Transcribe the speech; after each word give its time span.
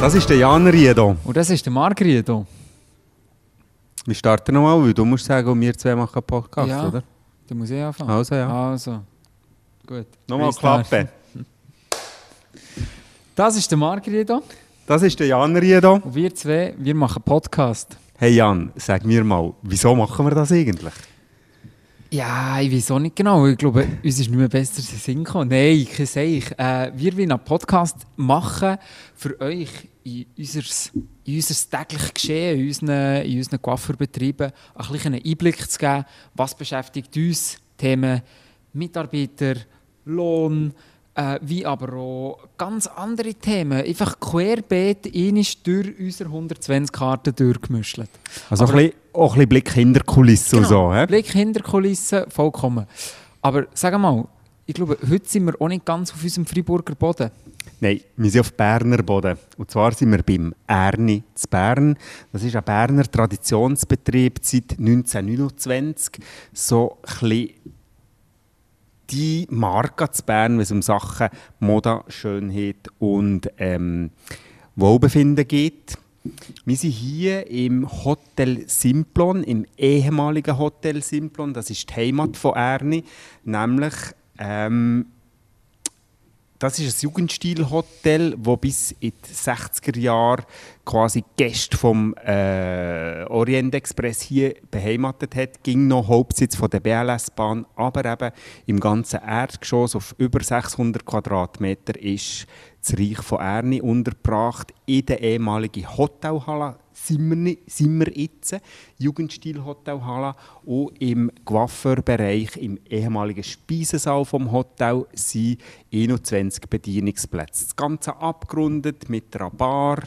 Das 0.00 0.14
ist 0.14 0.28
der 0.28 0.38
Jan 0.38 0.66
Riedo. 0.66 1.16
Und 1.24 1.36
das 1.36 1.50
ist 1.50 1.64
der 1.64 1.72
Margrido. 1.72 2.46
Wir 4.06 4.14
starten 4.14 4.54
nochmal, 4.54 4.82
weil 4.82 4.94
du 4.94 5.04
musst 5.04 5.26
sagen, 5.26 5.60
wir 5.60 5.74
zwei 5.76 5.94
machen 5.94 6.14
einen 6.16 6.22
Podcast, 6.22 6.68
Ja. 6.68 6.88
oder? 6.88 7.02
Da 7.46 7.54
muss 7.54 7.70
ich 7.70 7.82
anfangen. 7.82 8.10
Also 8.10 8.34
ja. 8.34 8.70
Also. 8.70 9.00
Gut. 9.86 10.06
Nochmal 10.28 10.52
klappen. 10.52 11.08
Das 13.36 13.56
ist 13.56 13.70
der 13.70 13.78
Margrido. 13.78 14.42
Das 14.86 15.02
ist 15.02 15.18
der 15.18 15.28
Jan 15.28 15.56
Riedo. 15.56 15.94
Und 15.94 16.14
wir 16.14 16.34
zwei, 16.34 16.74
wir 16.76 16.94
machen 16.94 17.22
Podcast. 17.22 17.96
Hey 18.18 18.34
Jan, 18.34 18.70
sag 18.76 19.04
mir 19.06 19.24
mal, 19.24 19.54
wieso 19.62 19.94
machen 19.94 20.26
wir 20.26 20.34
das 20.34 20.52
eigentlich? 20.52 20.92
Ja, 22.12 22.60
ich 22.60 22.72
weiß 22.72 22.90
auch 22.90 22.98
nicht 22.98 23.14
genau. 23.14 23.46
Ich 23.46 23.56
glaube, 23.56 23.86
uns 24.02 24.18
ist 24.18 24.28
nicht 24.28 24.32
mehr 24.32 24.48
besser 24.48 24.82
den 24.82 24.98
Sinn 24.98 25.22
gekommen. 25.22 25.48
Nein, 25.48 25.86
kein 25.86 26.06
Seich. 26.06 26.50
Äh, 26.58 26.90
wir 26.96 27.16
wollen 27.16 27.30
einen 27.30 27.44
Podcast 27.44 27.98
machen 28.16 28.78
für 29.14 29.40
euch 29.40 29.68
in 30.02 30.26
unser, 30.36 30.62
unser 31.24 31.70
tägliches 31.70 32.12
Geschehen, 32.12 32.58
in 32.58 32.66
unseren, 32.66 33.22
in 33.22 33.38
unseren 33.38 33.62
Coiffeurbetrieben, 33.62 34.50
ein 34.74 34.88
bisschen 34.90 35.14
einen 35.14 35.24
Einblick 35.24 35.70
zu 35.70 35.78
geben, 35.78 36.04
was 36.34 36.56
beschäftigt 36.56 37.16
uns, 37.16 37.58
Themen 37.78 38.22
Mitarbeiter, 38.72 39.54
Lohn, 40.04 40.74
äh, 41.20 41.38
wie 41.42 41.66
aber 41.66 41.92
auch 41.94 42.38
ganz 42.56 42.86
andere 42.86 43.34
Themen. 43.34 43.84
Einfach 43.84 44.18
querbeet 44.18 45.14
einisch 45.14 45.62
durch 45.62 45.92
unsere 45.98 46.30
120 46.30 46.92
Karten 46.92 47.34
durchgemischt. 47.34 48.00
Also 48.48 48.64
Aber- 48.64 48.72
ein 48.74 48.76
bisschen, 48.86 48.92
auch 49.12 49.32
ein 49.32 49.34
bisschen 49.34 49.48
Blick 49.48 49.70
hinter 49.72 50.00
Kulissen 50.04 50.58
und 50.60 50.64
so. 50.66 50.94
He? 50.94 51.06
Blick 51.06 51.26
hinter 51.26 51.62
Kulissen, 51.62 52.30
vollkommen. 52.30 52.86
Aber 53.42 53.66
sag 53.74 53.98
mal, 53.98 54.26
ich 54.66 54.74
glaube, 54.74 54.96
heute 55.10 55.28
sind 55.28 55.46
wir 55.46 55.60
auch 55.60 55.68
nicht 55.68 55.84
ganz 55.84 56.12
auf 56.12 56.22
unserem 56.22 56.46
Freiburger 56.46 56.94
Boden. 56.94 57.30
Nein, 57.80 58.00
wir 58.16 58.30
sind 58.30 58.40
auf 58.42 58.52
Berner 58.52 59.02
Boden. 59.02 59.36
Und 59.56 59.70
zwar 59.70 59.92
sind 59.92 60.12
wir 60.12 60.22
beim 60.22 60.54
Erni 60.66 61.22
zu 61.34 61.48
Bern. 61.48 61.96
Das 62.32 62.42
ist 62.42 62.54
ein 62.54 62.62
Berner 62.62 63.04
Traditionsbetrieb 63.10 64.38
seit 64.42 64.78
1929. 64.78 66.22
So 66.52 66.98
ein 67.02 67.28
bisschen 67.28 67.50
die 69.10 69.46
Marke 69.50 70.10
zu 70.10 70.22
Bern, 70.24 70.54
wenn 70.54 70.60
es 70.60 70.72
um 70.72 70.82
Sachen 70.82 71.28
Mode, 71.58 72.02
Schönheit 72.08 72.88
und 72.98 73.50
ähm, 73.58 74.10
Wohlbefinden 74.76 75.46
geht. 75.46 75.98
Wir 76.64 76.76
sind 76.76 76.90
hier 76.90 77.50
im 77.50 77.88
Hotel 78.04 78.68
Simplon, 78.68 79.42
im 79.42 79.64
ehemaligen 79.76 80.58
Hotel 80.58 81.02
Simplon. 81.02 81.54
Das 81.54 81.70
ist 81.70 81.88
die 81.90 81.94
Heimat 81.94 82.36
von 82.36 82.54
Erni. 82.54 83.04
Nämlich 83.44 83.94
ähm, 84.38 85.06
das 86.60 86.78
ist 86.78 86.98
ein 86.98 87.04
Jugendstilhotel, 87.04 88.36
das 88.36 88.60
bis 88.60 88.92
in 89.00 89.12
die 89.12 89.34
60er 89.34 89.98
Jahre 89.98 90.44
quasi 90.84 91.24
Gäste 91.34 91.74
vom 91.74 92.14
äh, 92.16 93.24
Orient 93.24 93.74
Express 93.74 94.20
hier 94.20 94.54
beheimatet 94.70 95.34
hat. 95.34 95.64
Ging 95.64 95.88
noch 95.88 96.06
Hauptsitz 96.06 96.56
von 96.56 96.68
der 96.68 96.80
BLS-Bahn, 96.80 97.64
aber 97.76 98.04
eben 98.04 98.30
im 98.66 98.78
ganzen 98.78 99.20
Erdgeschoss 99.20 99.96
auf 99.96 100.14
über 100.18 100.42
600 100.42 101.04
Quadratmeter 101.06 101.98
ist 101.98 102.46
das 102.82 102.98
Reich 102.98 103.22
von 103.22 103.40
Erni 103.40 103.80
untergebracht. 103.80 104.74
In 104.84 105.06
der 105.06 105.22
ehemaligen 105.22 105.96
Hotelhalle 105.96 106.76
sind 107.06 107.98
wir, 107.98 108.12
jetzt, 108.12 108.56
Jugendstil-Hotelhalle. 108.98 110.34
Und 110.64 111.00
im 111.00 111.30
Coiffeurbereich, 111.44 112.56
im 112.56 112.78
ehemaligen 112.88 113.42
Speisesaal 113.42 114.24
vom 114.24 114.50
Hotel, 114.52 115.06
sind 115.14 115.60
21 115.92 116.68
Bedienungsplätze. 116.68 117.64
Das 117.64 117.76
Ganze 117.76 118.16
abgerundet 118.16 119.08
mit 119.08 119.34
einer 119.36 119.50
Bar, 119.50 120.02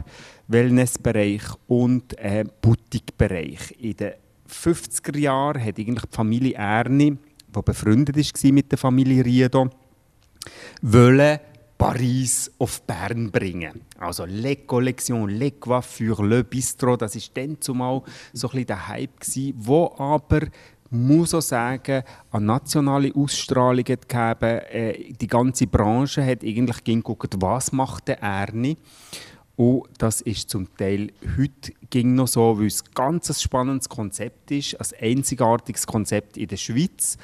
Wellnessbereich 0.48 1.44
und 1.68 2.18
äh, 2.20 2.46
Boutique-Bereich. 2.62 3.76
In 3.80 3.98
den 3.98 4.14
50er 4.50 5.18
Jahren 5.18 5.64
hat 5.64 5.80
eigentlich 5.80 6.06
die 6.06 6.16
Familie 6.16 6.54
Erni, 6.56 7.18
die 7.56 7.62
befreundet 7.62 8.16
war 8.18 8.52
mit 8.52 8.72
der 8.72 8.78
Familie 8.78 9.26
Riedo, 9.26 9.70
wollen 10.82 11.40
Paris 11.84 12.50
auf 12.60 12.82
Bern 12.84 13.30
bringen. 13.30 13.82
Also 14.00 14.24
Le 14.24 14.56
Collection, 14.56 15.28
Le 15.28 15.52
Coiffure, 15.52 16.26
Le 16.26 16.46
Bistro, 16.46 16.96
das 16.96 17.14
war 17.14 17.22
dann 17.34 17.60
zumal 17.60 18.02
so 18.32 18.48
ein 18.48 18.52
bisschen 18.52 18.68
der 18.68 18.88
Hype 18.88 19.20
gewesen, 19.20 19.54
wo 19.58 19.94
aber 19.98 20.48
muss 20.90 21.34
auch 21.34 21.42
sagen, 21.42 22.04
eine 22.32 22.46
nationale 22.46 23.14
Ausstrahlung 23.14 23.84
hat 23.84 24.08
gegeben. 24.08 24.60
Äh, 24.72 25.12
die 25.12 25.28
ganze 25.28 25.68
Branche 25.68 26.26
hat 26.26 26.46
eigentlich 26.46 26.86
geguckt, 26.86 27.36
was 27.40 27.74
macht 27.74 28.08
der 28.08 28.22
Erni. 28.22 28.78
Und 29.58 29.90
das 29.98 30.22
ist 30.22 30.50
zum 30.50 30.74
Teil 30.78 31.12
heute 31.38 31.74
ging 31.90 32.16
noch 32.16 32.28
so, 32.28 32.58
weil 32.60 32.68
es 32.68 32.84
ganz 32.94 33.30
ein 33.30 33.36
spannendes 33.36 33.90
Konzept 33.90 34.52
ist, 34.52 34.76
ein 34.80 35.18
einzigartiges 35.18 35.86
Konzept 35.86 36.38
in 36.38 36.48
der 36.48 36.58
Schweiz 36.58 37.18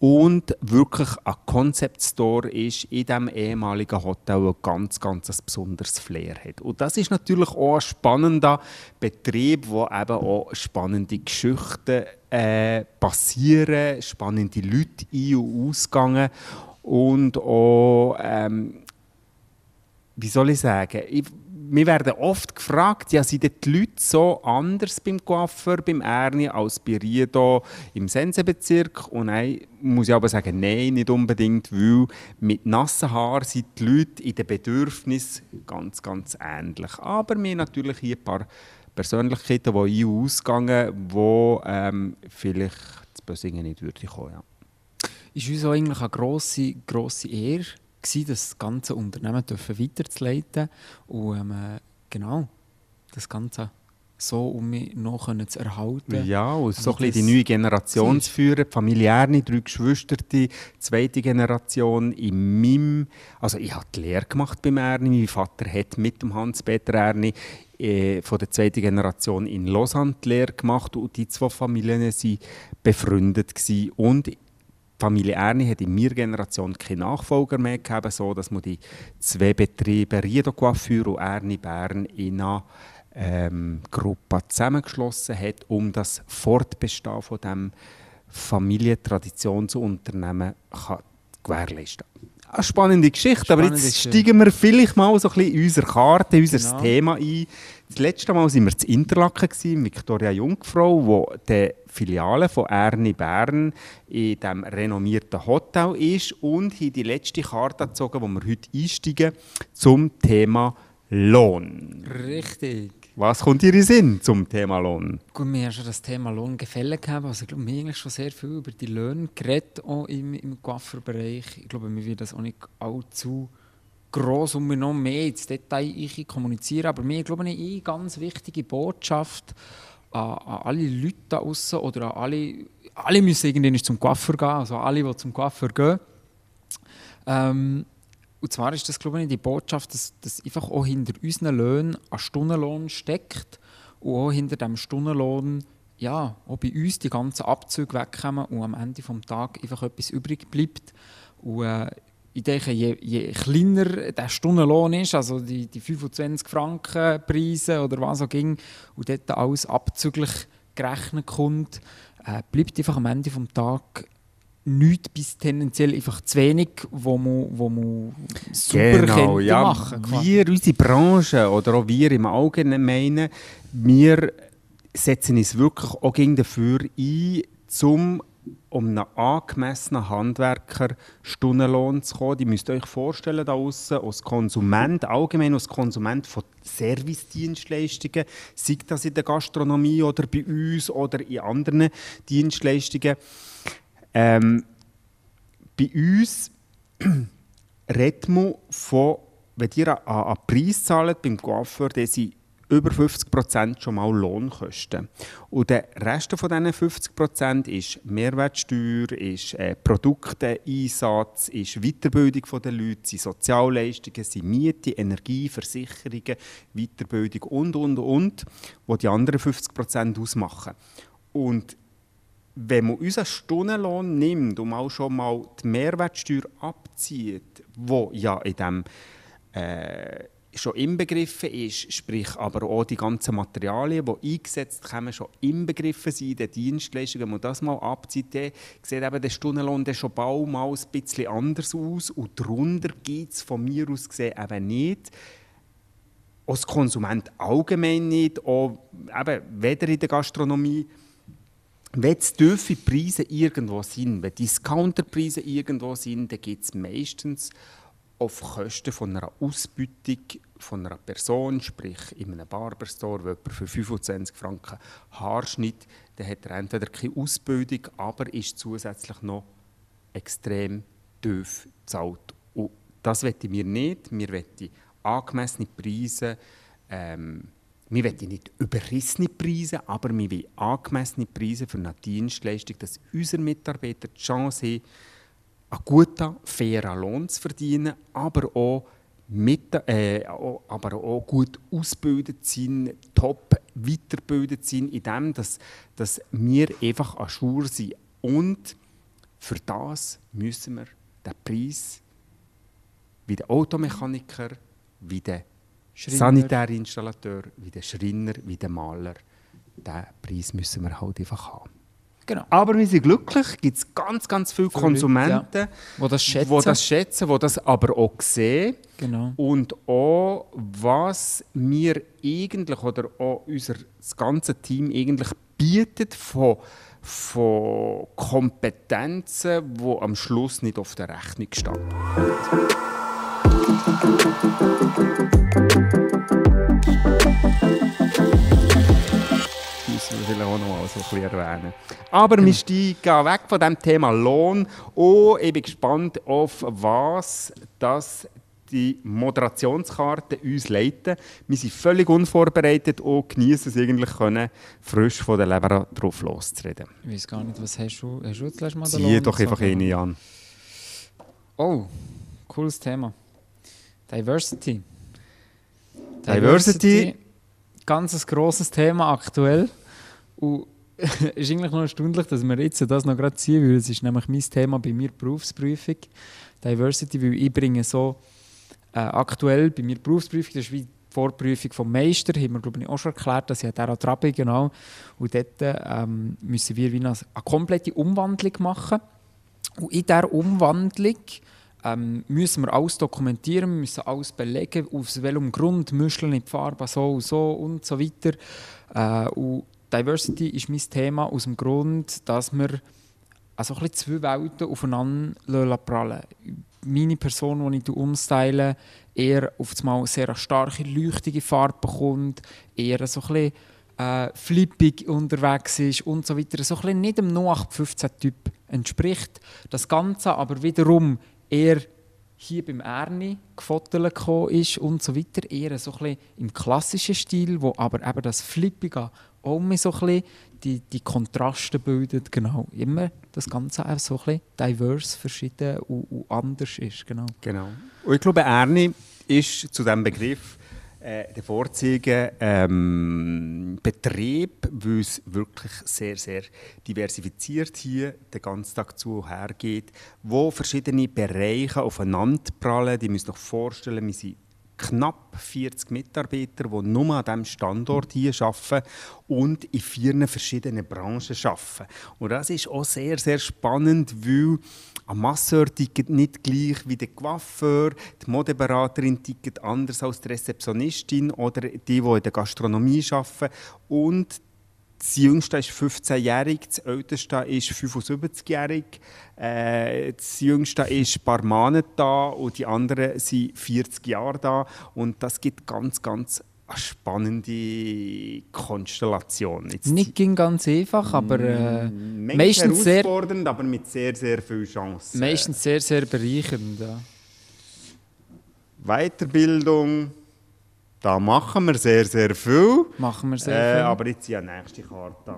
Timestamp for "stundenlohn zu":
181.22-182.16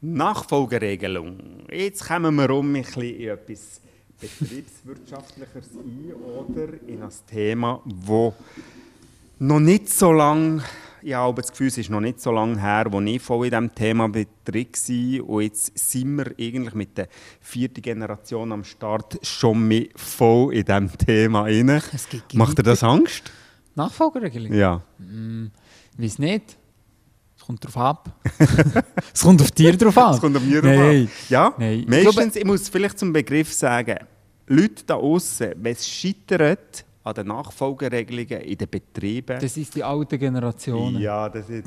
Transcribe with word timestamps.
Nachfolgeregelung. 0.00 1.64
Jetzt 1.70 2.06
kommen 2.06 2.36
wir 2.36 2.50
um 2.50 2.74
ein 2.74 2.82
bisschen 2.82 3.02
in 3.02 3.28
etwas 3.30 3.80
Betriebswirtschaftlicheres 4.20 5.70
ein 5.76 6.12
oder 6.14 6.68
in 6.86 7.02
ein 7.02 7.12
Thema, 7.26 7.80
das 7.84 8.32
noch 9.40 9.60
nicht 9.60 9.88
so 9.88 10.12
lange 10.12 10.62
ich 11.02 11.14
habe 11.14 11.40
das 11.40 11.50
Gefühl, 11.50 11.68
es 11.68 11.78
ist 11.78 11.90
noch 11.90 12.00
nicht 12.00 12.20
so 12.20 12.30
lange 12.30 12.60
her, 12.60 12.86
als 12.92 13.06
ich 13.06 13.22
voll 13.22 13.46
in 13.46 13.50
diesem 13.50 13.74
Thema 13.74 14.08
drin 14.08 14.26
war. 14.46 15.28
Und 15.28 15.42
jetzt 15.42 15.78
sind 15.78 16.16
wir 16.16 16.32
eigentlich 16.38 16.74
mit 16.74 16.98
der 16.98 17.08
vierten 17.40 17.82
Generation 17.82 18.52
am 18.52 18.64
Start 18.64 19.18
schon 19.22 19.66
mit 19.66 19.98
voll 19.98 20.54
in 20.54 20.64
diesem 20.64 20.98
Thema 20.98 21.42
rein. 21.42 21.80
Macht 22.34 22.58
dir 22.58 22.62
das 22.62 22.82
Angst? 22.82 23.30
Nachfolgeregelung? 23.74 24.52
Ja. 24.52 24.82
Hm, 24.98 25.50
weiß 25.96 26.18
nicht. 26.18 26.56
Es 27.36 27.44
kommt 27.44 27.64
darauf 27.64 27.76
ab. 27.76 28.12
es 29.14 29.22
kommt 29.22 29.40
auf 29.40 29.50
dir 29.52 29.76
drauf 29.76 29.96
an. 29.96 30.14
Es 30.14 30.20
kommt 30.20 30.36
auf 30.36 30.42
mir 30.42 30.60
drauf 30.60 30.78
an. 30.78 31.08
Ja, 31.28 31.54
Nein. 31.56 31.84
meistens, 31.88 32.34
ich, 32.36 32.42
ich 32.42 32.46
muss 32.46 32.68
vielleicht 32.68 32.98
zum 32.98 33.12
Begriff 33.12 33.52
sagen, 33.52 33.98
Leute 34.48 34.82
da 34.86 34.94
außen, 34.96 35.52
wenn 35.56 35.72
es 35.72 35.86
scheitert, 35.86 36.84
an 37.04 37.14
den 37.14 37.26
Nachfolgeregelungen 37.28 38.40
in 38.42 38.58
den 38.58 38.68
Betrieben. 38.68 39.38
Das 39.40 39.56
ist 39.56 39.74
die 39.74 39.82
alte 39.82 40.18
Generation. 40.18 40.98
Ja, 40.98 41.28
das 41.28 41.48
ist 41.48 41.66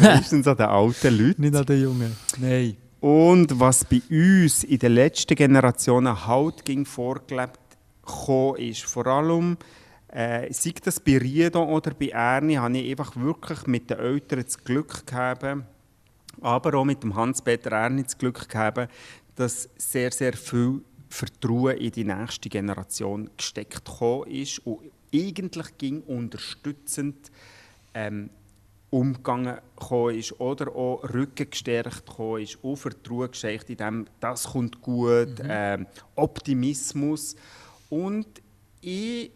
meistens 0.00 0.46
an 0.46 0.56
den 0.56 0.66
alten 0.66 1.18
Leuten. 1.18 1.42
Nicht 1.42 1.54
an 1.54 1.66
den 1.66 1.82
Jungen. 1.82 2.16
Nein. 2.38 2.76
Und 3.00 3.58
was 3.58 3.84
bei 3.84 4.02
uns 4.10 4.64
in 4.64 4.78
den 4.78 4.92
letzten 4.92 5.34
Generationen 5.34 6.26
halt 6.26 6.64
ging 6.64 6.84
vorgelebt 6.84 7.58
ist, 8.58 8.82
vor 8.82 9.06
allem 9.06 9.56
äh, 10.08 10.52
sei 10.52 10.74
das 10.82 11.00
bei 11.00 11.16
Riedo 11.16 11.62
oder 11.62 11.92
bei 11.94 12.08
Ernie, 12.08 12.58
habe 12.58 12.76
ich 12.76 12.90
einfach 12.90 13.16
wirklich 13.16 13.66
mit 13.66 13.88
den 13.88 13.98
Eltern 13.98 14.42
das 14.42 14.62
Glück 14.62 15.06
gehabt, 15.06 15.46
aber 16.40 16.74
auch 16.74 16.84
mit 16.84 17.02
dem 17.02 17.14
Hans-Peter 17.14 17.70
Ernie 17.72 18.02
das 18.02 18.18
Glück 18.18 18.48
gehabt, 18.48 18.90
dass 19.36 19.68
sehr, 19.78 20.10
sehr 20.10 20.34
viel 20.34 20.82
Vertrauen 21.10 21.76
in 21.76 21.90
die 21.90 22.04
nächste 22.04 22.48
Generation 22.48 23.28
gesteckt 23.36 23.82
ist 24.26 24.58
und 24.60 24.90
eigentlich 25.12 25.76
ging 25.76 26.02
unterstützend 26.02 27.30
ähm, 27.94 28.30
umgegangen 28.90 29.58
ist 30.12 30.40
oder 30.40 30.74
auch 30.74 31.02
Rücken 31.02 31.50
gestärkt 31.50 32.04
ist, 32.38 32.58
auch 32.62 32.76
Vertrauen 32.76 33.30
geschenkt 33.30 33.70
in 33.70 33.76
dem, 33.76 34.06
das 34.20 34.44
kommt 34.44 34.80
gut, 34.80 35.38
mhm. 35.42 35.48
ähm, 35.48 35.86
Optimismus 36.14 37.36
und 37.88 38.26
ich 38.80 39.32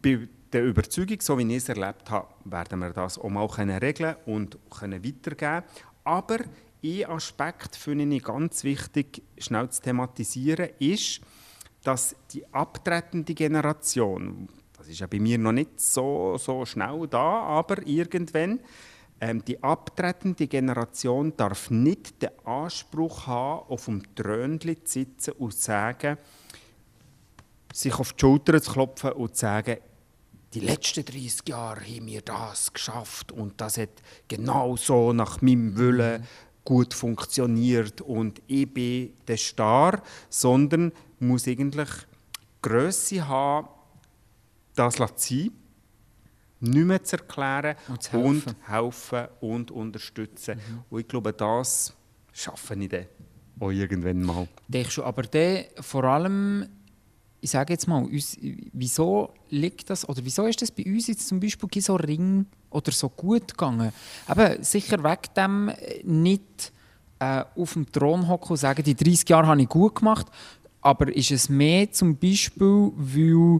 bin 0.00 0.28
der 0.52 0.64
Überzeugung, 0.64 1.20
so 1.20 1.36
wie 1.36 1.42
ich 1.42 1.56
es 1.56 1.68
erlebt 1.68 2.10
habe, 2.10 2.28
werden 2.44 2.78
wir 2.78 2.90
das 2.90 3.18
auch 3.18 3.28
mal 3.28 3.46
regeln 3.46 4.16
und 4.24 4.56
weitergeben 4.70 5.36
können. 5.36 5.64
Aber 6.04 6.38
ein 6.82 7.04
Aspekt 7.06 7.76
finde 7.76 8.14
ich 8.14 8.22
ganz 8.22 8.64
wichtig, 8.64 9.22
schnell 9.38 9.68
zu 9.70 9.82
thematisieren, 9.82 10.70
ist, 10.78 11.20
dass 11.82 12.14
die 12.30 12.44
abtretende 12.52 13.34
Generation, 13.34 14.48
das 14.76 14.88
ist 14.88 15.00
ja 15.00 15.06
bei 15.06 15.18
mir 15.18 15.38
noch 15.38 15.52
nicht 15.52 15.80
so, 15.80 16.36
so 16.38 16.64
schnell 16.64 17.06
da, 17.08 17.42
aber 17.42 17.84
irgendwann, 17.86 18.60
ähm, 19.20 19.44
die 19.44 19.60
abtretende 19.62 20.46
Generation 20.46 21.36
darf 21.36 21.70
nicht 21.70 22.22
den 22.22 22.30
Anspruch 22.44 23.26
haben, 23.26 23.68
auf 23.68 23.86
dem 23.86 24.02
Trönchen 24.14 24.84
zu 24.84 25.00
sitzen 25.00 25.32
und 25.32 25.54
zu 25.54 25.60
sagen, 25.60 26.18
sich 27.72 27.94
auf 27.98 28.12
die 28.12 28.20
Schulter 28.20 28.62
zu 28.62 28.72
klopfen 28.72 29.12
und 29.12 29.34
zu 29.34 29.40
sagen, 29.40 29.78
die 30.54 30.60
letzten 30.60 31.04
30 31.04 31.48
Jahre 31.48 31.80
haben 31.80 32.06
wir 32.06 32.22
das 32.22 32.72
geschafft 32.72 33.32
und 33.32 33.60
das 33.60 33.76
hat 33.76 33.90
genau 34.28 34.76
so 34.76 35.12
nach 35.12 35.42
meinem 35.42 35.76
Willen 35.76 36.26
gut 36.68 36.92
funktioniert 36.92 38.02
und 38.02 38.42
ich 38.46 38.70
bin 38.70 39.14
der 39.26 39.38
Star, 39.38 40.02
sondern 40.28 40.92
muss 41.18 41.48
eigentlich 41.48 41.88
Größe 42.60 43.26
haben, 43.26 43.68
das 44.74 44.96
zu 44.96 45.06
sein, 45.16 45.50
nicht 46.60 46.84
mehr 46.84 47.02
zu 47.02 47.16
erklären 47.16 47.74
und, 47.88 48.02
zu 48.02 48.12
helfen. 48.12 48.26
und 48.26 48.68
helfen 48.68 49.28
und 49.40 49.70
unterstützen. 49.70 50.58
Mhm. 50.58 50.84
Und 50.90 51.00
ich 51.00 51.08
glaube, 51.08 51.32
das 51.32 51.94
schaffe 52.34 52.74
ich 52.74 52.90
dann 52.90 53.06
auch 53.60 53.70
irgendwann 53.70 54.22
mal. 54.22 54.46
Denkst 54.68 54.96
du 54.96 55.04
aber 55.04 55.22
dann 55.22 55.64
vor 55.80 56.04
allem 56.04 56.68
ich 57.40 57.50
sage 57.50 57.72
jetzt 57.72 57.86
mal, 57.86 58.04
uns, 58.04 58.36
wieso 58.72 59.30
liegt 59.50 59.90
das, 59.90 60.08
oder 60.08 60.20
wieso 60.24 60.46
ist 60.46 60.60
das 60.60 60.70
bei 60.70 60.84
uns 60.84 61.06
jetzt 61.06 61.28
zum 61.28 61.40
Beispiel 61.40 61.68
so 61.80 61.94
ring 61.96 62.46
oder 62.70 62.90
so 62.92 63.08
gut 63.08 63.48
gegangen? 63.48 63.92
Eben, 64.28 64.62
sicher 64.62 65.02
wegen 65.02 65.34
dem 65.36 65.68
äh, 65.68 66.02
nicht 66.04 66.72
äh, 67.18 67.44
auf 67.56 67.74
dem 67.74 67.90
Thron 67.90 68.28
hocken 68.28 68.50
und 68.50 68.56
sagen, 68.56 68.82
die 68.82 68.94
30 68.94 69.28
Jahre 69.28 69.46
habe 69.46 69.62
ich 69.62 69.68
gut 69.68 69.96
gemacht, 69.96 70.26
aber 70.80 71.14
ist 71.14 71.30
es 71.30 71.48
mehr 71.48 71.90
zum 71.92 72.16
Beispiel, 72.16 72.92
weil 72.96 73.58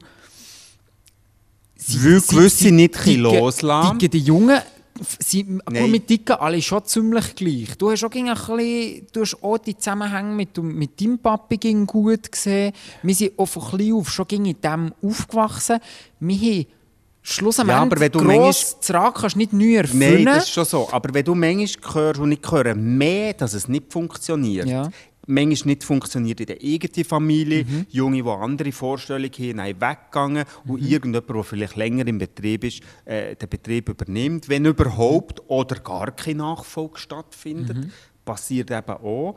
Sie, 1.80 2.04
weil 2.04 2.20
gewisse 2.20 2.56
sie, 2.64 2.70
nicht 2.72 3.06
loslassen. 3.06 3.98
Die 4.00 4.18
Jungen 4.18 4.60
sind 5.18 5.62
mit 5.70 6.08
Dicken 6.10 6.36
alle 6.36 6.60
schon 6.62 6.84
ziemlich 6.84 7.34
gleich. 7.34 7.76
Du 7.78 7.90
hast 7.90 8.04
auch, 8.04 8.10
ein 8.10 8.24
bisschen, 8.24 9.06
du 9.12 9.20
hast 9.20 9.42
auch 9.42 9.58
die 9.58 9.76
Zusammenhänge 9.76 10.34
mit, 10.34 10.56
mit 10.62 11.00
deinem 11.00 11.18
Papi 11.18 11.58
gut 11.86 12.30
gesehen. 12.30 12.72
Wir 13.02 13.14
sind 13.14 13.38
auch 13.38 13.46
von 13.46 13.62
klein 13.62 13.92
auf 13.92 14.10
schon 14.10 14.26
in 14.28 14.60
dem 14.60 14.92
aufgewachsen. 15.02 15.78
Wir 16.20 16.36
haben 16.36 16.66
schlussendlich 17.22 17.76
ja, 17.76 17.82
aber 17.82 18.00
wenn 18.00 18.12
du 18.12 18.18
gross 18.20 18.76
kannst 19.14 19.36
nicht 19.36 19.52
neu 19.52 19.76
erfüllen. 19.76 20.24
Nein, 20.24 20.24
das 20.24 20.44
ist 20.44 20.50
schon 20.50 20.64
so. 20.64 20.88
Aber 20.90 21.12
wenn 21.12 21.24
du 21.24 21.34
manchmal 21.34 21.94
hörst 21.94 22.20
und 22.20 22.32
ich 22.32 22.50
höre 22.50 22.74
mehr, 22.74 23.34
dass 23.34 23.54
es 23.54 23.68
nicht 23.68 23.92
funktioniert, 23.92 24.66
ja 24.66 24.88
manchmal 25.28 25.74
nicht 25.74 25.84
funktioniert 25.84 26.40
in 26.40 26.46
der 26.46 26.58
eigenen 26.62 27.04
Familie. 27.04 27.64
Mhm. 27.64 27.86
Junge, 27.90 28.22
die 28.22 28.28
andere 28.28 28.72
Vorstellungen 28.72 29.58
haben, 29.58 29.80
weggegangen 29.80 30.44
mhm. 30.64 30.70
und 30.70 30.82
irgendjemand, 30.82 31.28
der 31.28 31.44
vielleicht 31.44 31.76
länger 31.76 32.06
im 32.06 32.18
Betrieb 32.18 32.64
ist, 32.64 32.82
äh, 33.04 33.36
den 33.36 33.48
Betrieb 33.48 33.88
übernimmt, 33.88 34.48
wenn 34.48 34.64
überhaupt, 34.64 35.42
oder 35.48 35.76
gar 35.76 36.10
keine 36.12 36.38
Nachfolge 36.38 36.98
stattfindet. 36.98 37.76
Mhm. 37.76 37.90
Passiert 38.24 38.70
eben 38.70 38.90
auch. 38.90 39.36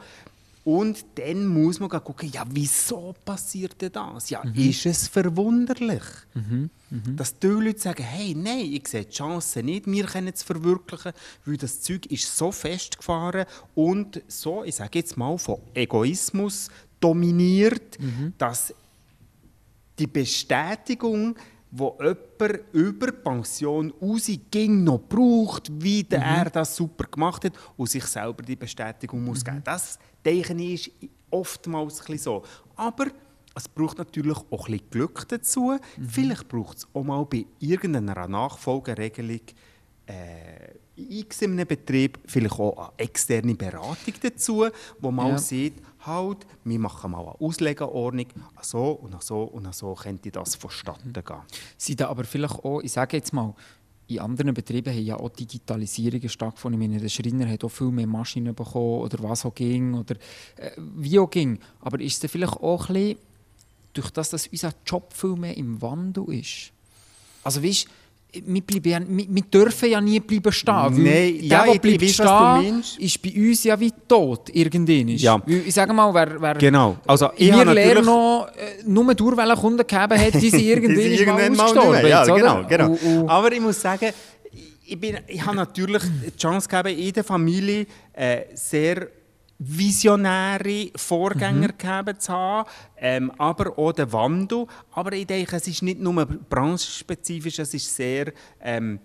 Und 0.64 1.04
dann 1.16 1.48
muss 1.48 1.80
man 1.80 1.90
gucken, 1.90 2.30
ja, 2.32 2.46
wieso 2.48 3.16
passiert 3.26 3.82
denn 3.82 3.92
das? 3.92 4.30
Ja, 4.30 4.44
mhm. 4.44 4.54
ist 4.54 4.86
es 4.86 5.08
verwunderlich, 5.08 6.04
mhm. 6.36 6.70
Mhm. 6.92 7.16
dass 7.16 7.40
die 7.40 7.48
Leute 7.48 7.80
sagen, 7.80 8.04
hey, 8.04 8.36
nein, 8.36 8.72
ich 8.72 8.88
sehe 8.88 9.06
die 9.06 9.12
Chance 9.12 9.64
nicht, 9.64 9.88
wir 9.88 10.06
können 10.06 10.32
es 10.34 10.44
verwirklichen, 10.44 11.14
weil 11.46 11.58
das 11.58 11.82
Zeug 11.82 12.06
ist 12.08 12.38
so 12.38 12.52
festgefahren 12.52 13.46
und 13.74 14.22
so, 14.28 14.64
ich 14.64 14.76
sage 14.76 15.00
jetzt 15.00 15.18
mal, 15.18 15.36
von 15.40 15.58
Egoismus 15.74 16.70
dominiert, 17.00 18.00
mhm. 18.00 18.34
dass 18.38 18.72
die 19.98 20.08
Bestätigung 20.08 21.36
wo 21.72 21.98
jemand 22.02 22.60
über 22.74 23.08
die 23.08 23.14
Pension 23.14 23.94
rausging, 24.02 24.84
noch 24.84 25.00
braucht, 25.00 25.72
wie 25.82 26.04
der 26.04 26.22
er 26.22 26.50
das 26.50 26.76
super 26.76 27.06
gemacht 27.06 27.46
hat 27.46 27.54
und 27.78 27.90
sich 27.90 28.04
selber 28.06 28.44
die 28.44 28.58
Bestätigung 28.58 29.24
muss 29.24 29.44
geben. 29.44 29.62
Das, 29.64 29.98
denke 30.24 30.54
ich, 30.62 30.88
ist 31.02 31.10
oftmals 31.30 32.08
ein 32.10 32.18
so. 32.18 32.44
Aber 32.76 33.06
es 33.56 33.68
braucht 33.68 33.98
natürlich 33.98 34.36
auch 34.38 34.68
ein 34.68 34.74
bisschen 34.74 34.90
Glück 34.90 35.28
dazu. 35.28 35.78
Vielleicht 36.08 36.48
braucht 36.48 36.78
es 36.80 36.88
auch 36.94 37.04
mal 37.04 37.26
bei 37.26 37.46
irgendeiner 37.60 38.28
Nachfolgeregelung 38.28 39.42
äh, 40.08 40.76
in 40.96 41.26
einem 41.54 41.68
Betrieb 41.68 42.20
vielleicht 42.26 42.60
auch 42.60 42.78
eine 42.78 42.90
externe 42.98 43.56
Beratung 43.56 44.14
dazu, 44.22 44.66
wo 45.00 45.10
man 45.12 45.30
Ja. 45.30 45.38
sieht, 45.38 45.74
halt, 46.06 46.46
wir 46.64 46.80
machen 46.80 47.12
mal 47.12 47.20
eine 47.20 47.42
Auslegeordnung, 47.42 48.28
ach 48.56 48.64
so 48.64 48.92
und 48.92 49.22
so 49.24 49.44
und 49.44 49.74
so 49.74 49.94
könnte 49.94 50.32
das 50.32 50.56
vonstatten 50.56 51.14
gehen. 51.14 51.24
Sind 51.78 52.00
da 52.00 52.10
aber 52.10 52.24
vielleicht 52.24 52.64
auch, 52.64 52.82
ich 52.82 52.92
sage 52.92 53.18
jetzt 53.18 53.34
mal, 53.34 53.54
in 54.08 54.20
anderen 54.20 54.54
Betrieben 54.54 54.94
haben 54.94 55.04
ja 55.04 55.16
auch 55.16 55.30
Digitalisierungen 55.30 56.28
stattgefunden. 56.28 56.82
Ich 56.82 56.88
meine, 56.88 57.02
der 57.02 57.10
Schreiner 57.10 57.50
hat 57.50 57.64
auch 57.64 57.70
viel 57.70 57.92
mehr 57.92 58.08
Maschinen 58.08 58.54
bekommen 58.54 59.02
oder 59.02 59.18
was 59.24 59.46
auch 59.46 59.56
ging 59.56 59.94
oder 59.94 60.16
äh, 60.58 60.72
wie 60.78 61.18
auch 61.18 61.30
ging. 61.30 61.60
Aber 61.80 62.00
ist 62.02 62.24
es 62.24 62.30
vielleicht 62.30 62.58
auch 62.58 62.90
ein 62.90 62.94
bisschen, 62.94 63.18
durch 63.94 64.10
das, 64.12 64.30
dass 64.30 64.48
unser 64.48 64.74
Job 64.86 65.14
viel 65.14 65.36
mehr 65.36 65.56
im 65.56 65.82
Wandel 65.82 66.34
ist? 66.34 66.72
Also 67.44 67.64
weißt 67.64 67.88
wir, 68.34 68.62
bleiben 68.62 68.90
ja, 68.90 69.00
wir, 69.06 69.26
wir 69.30 69.42
dürfen 69.44 69.90
ja 69.90 70.00
nie 70.00 70.20
bleiben 70.22 70.52
stehen. 70.52 70.74
weil 70.74 70.90
Nein, 70.92 71.04
der, 71.04 71.30
ja, 71.44 71.64
der 71.66 71.74
ich- 71.76 71.82
bleibt 71.82 72.04
stehen, 72.10 72.84
ist 73.00 73.22
bei 73.22 73.34
uns 73.36 73.64
ja 73.66 73.80
wie 73.80 73.92
tot 74.08 74.50
irgendwann. 74.54 75.08
Ja. 75.10 75.42
Weil 75.46 75.64
Ich 75.68 75.74
sage 75.74 75.92
mal, 75.94 76.14
wer, 76.14 76.42
wer 76.42 76.56
Genau. 76.56 76.98
Also, 77.06 77.30
ich 77.36 77.50
Lehre 77.52 77.66
natürlich- 77.66 78.06
noch 78.06 78.48
äh, 78.56 78.84
nur 78.88 79.14
Durwellenkunden 79.16 79.86
gegeben 79.86 80.20
hat, 80.20 80.34
die 80.42 80.50
sind 80.50 80.62
irgendwann, 80.62 80.96
Die 80.96 81.18
sind 81.18 81.28
mal 81.28 81.40
irgendwann 81.42 81.56
mal 81.58 81.64
ausgestorben. 81.66 82.02
mehr. 82.02 82.08
Ja, 82.10 82.26
jetzt, 82.26 82.36
genau, 82.36 82.64
genau. 82.68 82.88
Und- 82.92 83.04
und- 83.24 83.30
Aber 83.30 83.52
ich 83.52 83.60
muss 83.62 83.82
sagen, 83.82 84.10
ich, 84.86 85.00
bin, 85.00 85.18
ich 85.28 85.46
habe 85.46 85.56
natürlich 85.56 86.04
die 86.26 86.36
Chance 86.38 86.68
gegeben, 86.70 87.00
in 87.00 87.14
der 87.14 87.24
Familie 87.24 87.86
äh, 88.14 88.42
sehr 88.54 89.08
visionäre 89.64 90.90
Vorgänger 90.96 91.70
Mhm. 91.70 91.78
gegeben 91.78 92.20
zu 92.20 92.34
haben, 92.34 92.70
ähm, 92.98 93.32
aber 93.38 93.78
auch 93.78 93.92
den 93.92 94.12
Wandel. 94.12 94.66
Aber 94.92 95.14
ich 95.14 95.28
denke, 95.28 95.56
es 95.56 95.68
ist 95.68 95.84
nicht 95.84 96.00
nur 96.00 96.26
branchenspezifisch, 96.26 97.60
es 97.60 97.74
ist 97.76 97.96
sehr 97.96 98.34
ähm, 98.60 99.00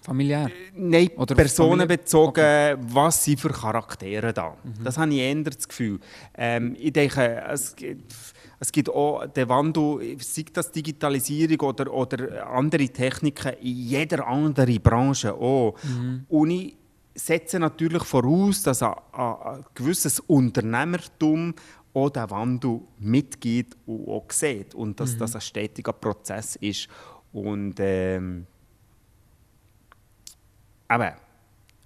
Familiär. 0.00 0.50
nein, 0.74 1.10
Oder 1.16 1.34
personenbezogen, 1.36 2.76
was 2.92 3.24
sind 3.24 3.38
für 3.40 3.50
Charaktere 3.50 4.32
da. 4.32 4.56
Mhm. 4.62 4.84
Das 4.84 4.98
habe 4.98 5.12
ich 5.12 5.18
eher 5.18 5.34
das 5.42 5.68
Gefühl. 5.68 6.00
Ähm, 6.36 6.76
ich 6.78 6.92
denke, 6.92 7.42
es 7.48 7.74
gibt, 7.76 8.12
es 8.58 8.72
gibt 8.72 8.90
auch 8.90 9.26
den 9.26 9.48
Wandel, 9.48 10.16
sei 10.20 10.44
das 10.52 10.72
Digitalisierung 10.72 11.60
oder, 11.68 11.92
oder 11.92 12.46
andere 12.48 12.88
Techniken, 12.88 13.52
in 13.60 13.76
jeder 13.76 14.26
anderen 14.26 14.80
Branche 14.80 15.34
auch. 15.34 15.76
Mhm. 15.84 16.26
Und 16.28 16.72
ich 17.14 17.22
setze 17.22 17.58
natürlich 17.58 18.04
voraus, 18.04 18.62
dass 18.62 18.82
ein, 18.82 18.94
ein, 19.12 19.64
gewisses 19.74 20.20
Unternehmertum 20.20 21.54
auch 21.94 22.10
den 22.10 22.30
Wandel 22.30 22.80
mitgeht 22.98 23.76
und 23.86 24.08
auch 24.08 24.30
sieht. 24.30 24.74
Und 24.74 24.90
Mhm. 24.90 24.96
dass 24.96 25.16
das 25.18 25.34
ein 25.34 25.40
stetiger 25.40 25.92
Prozess 25.92 26.56
ist. 26.56 26.88
Und 27.32 27.74
ähm, 27.78 28.46
aber 30.88 31.16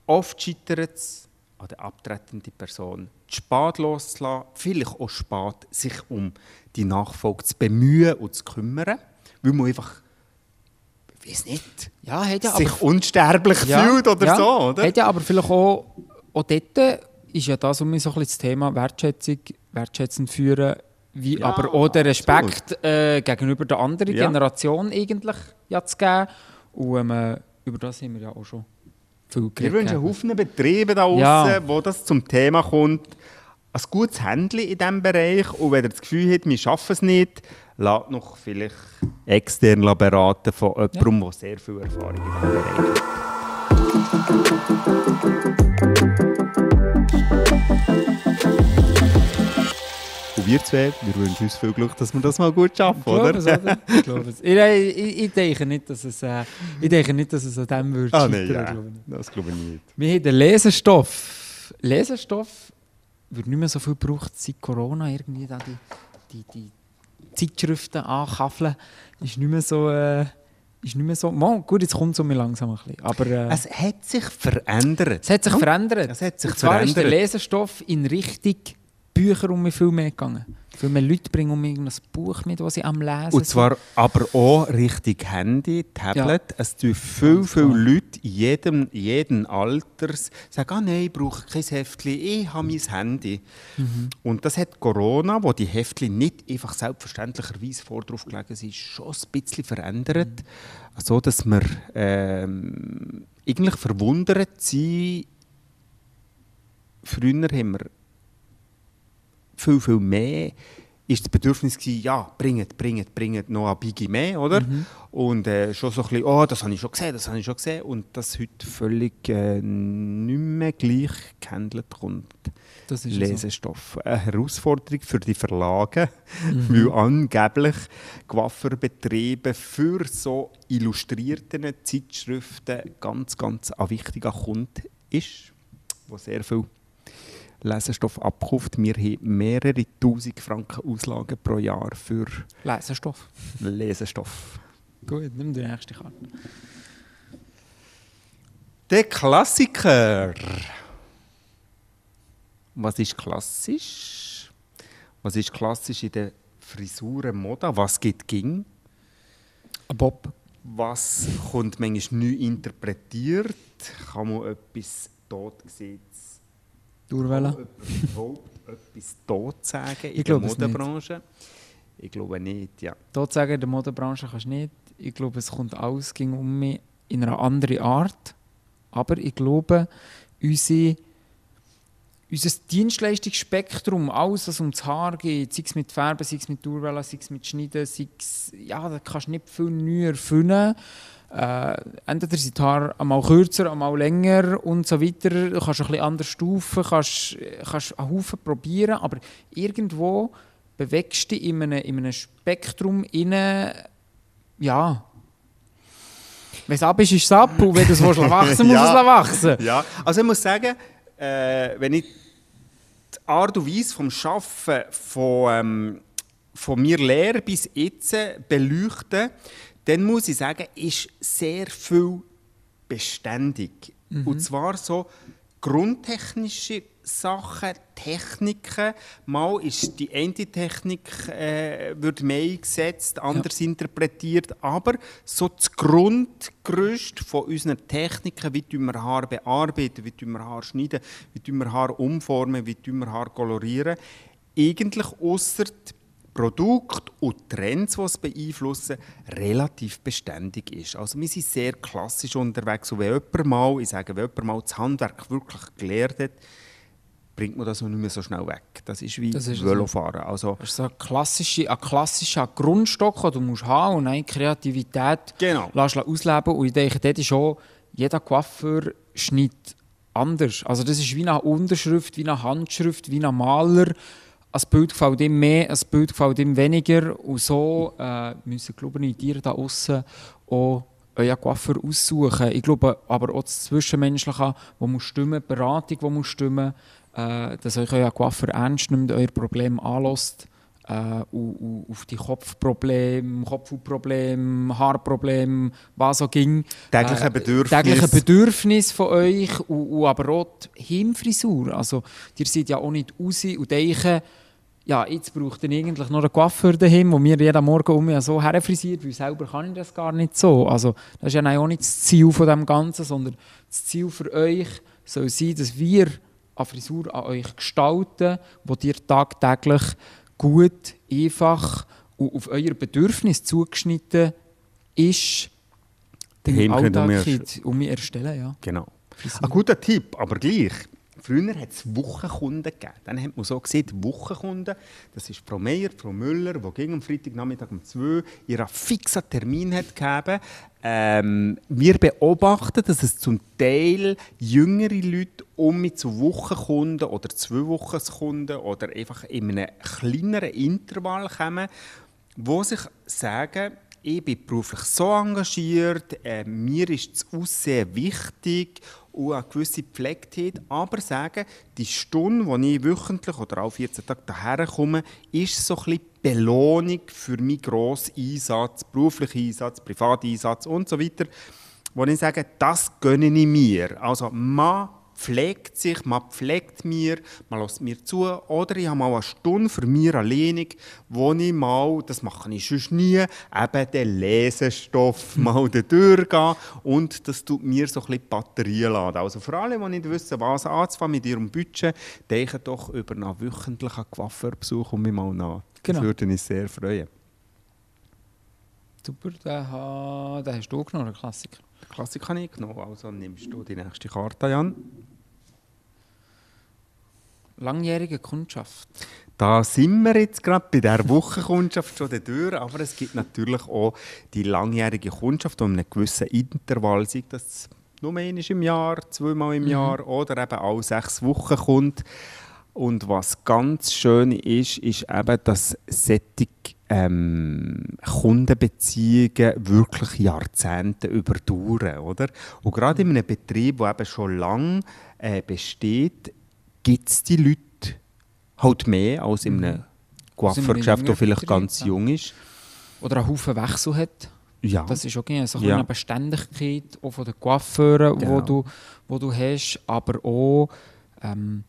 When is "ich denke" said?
55.25-55.67, 56.81-57.13, 266.67-267.01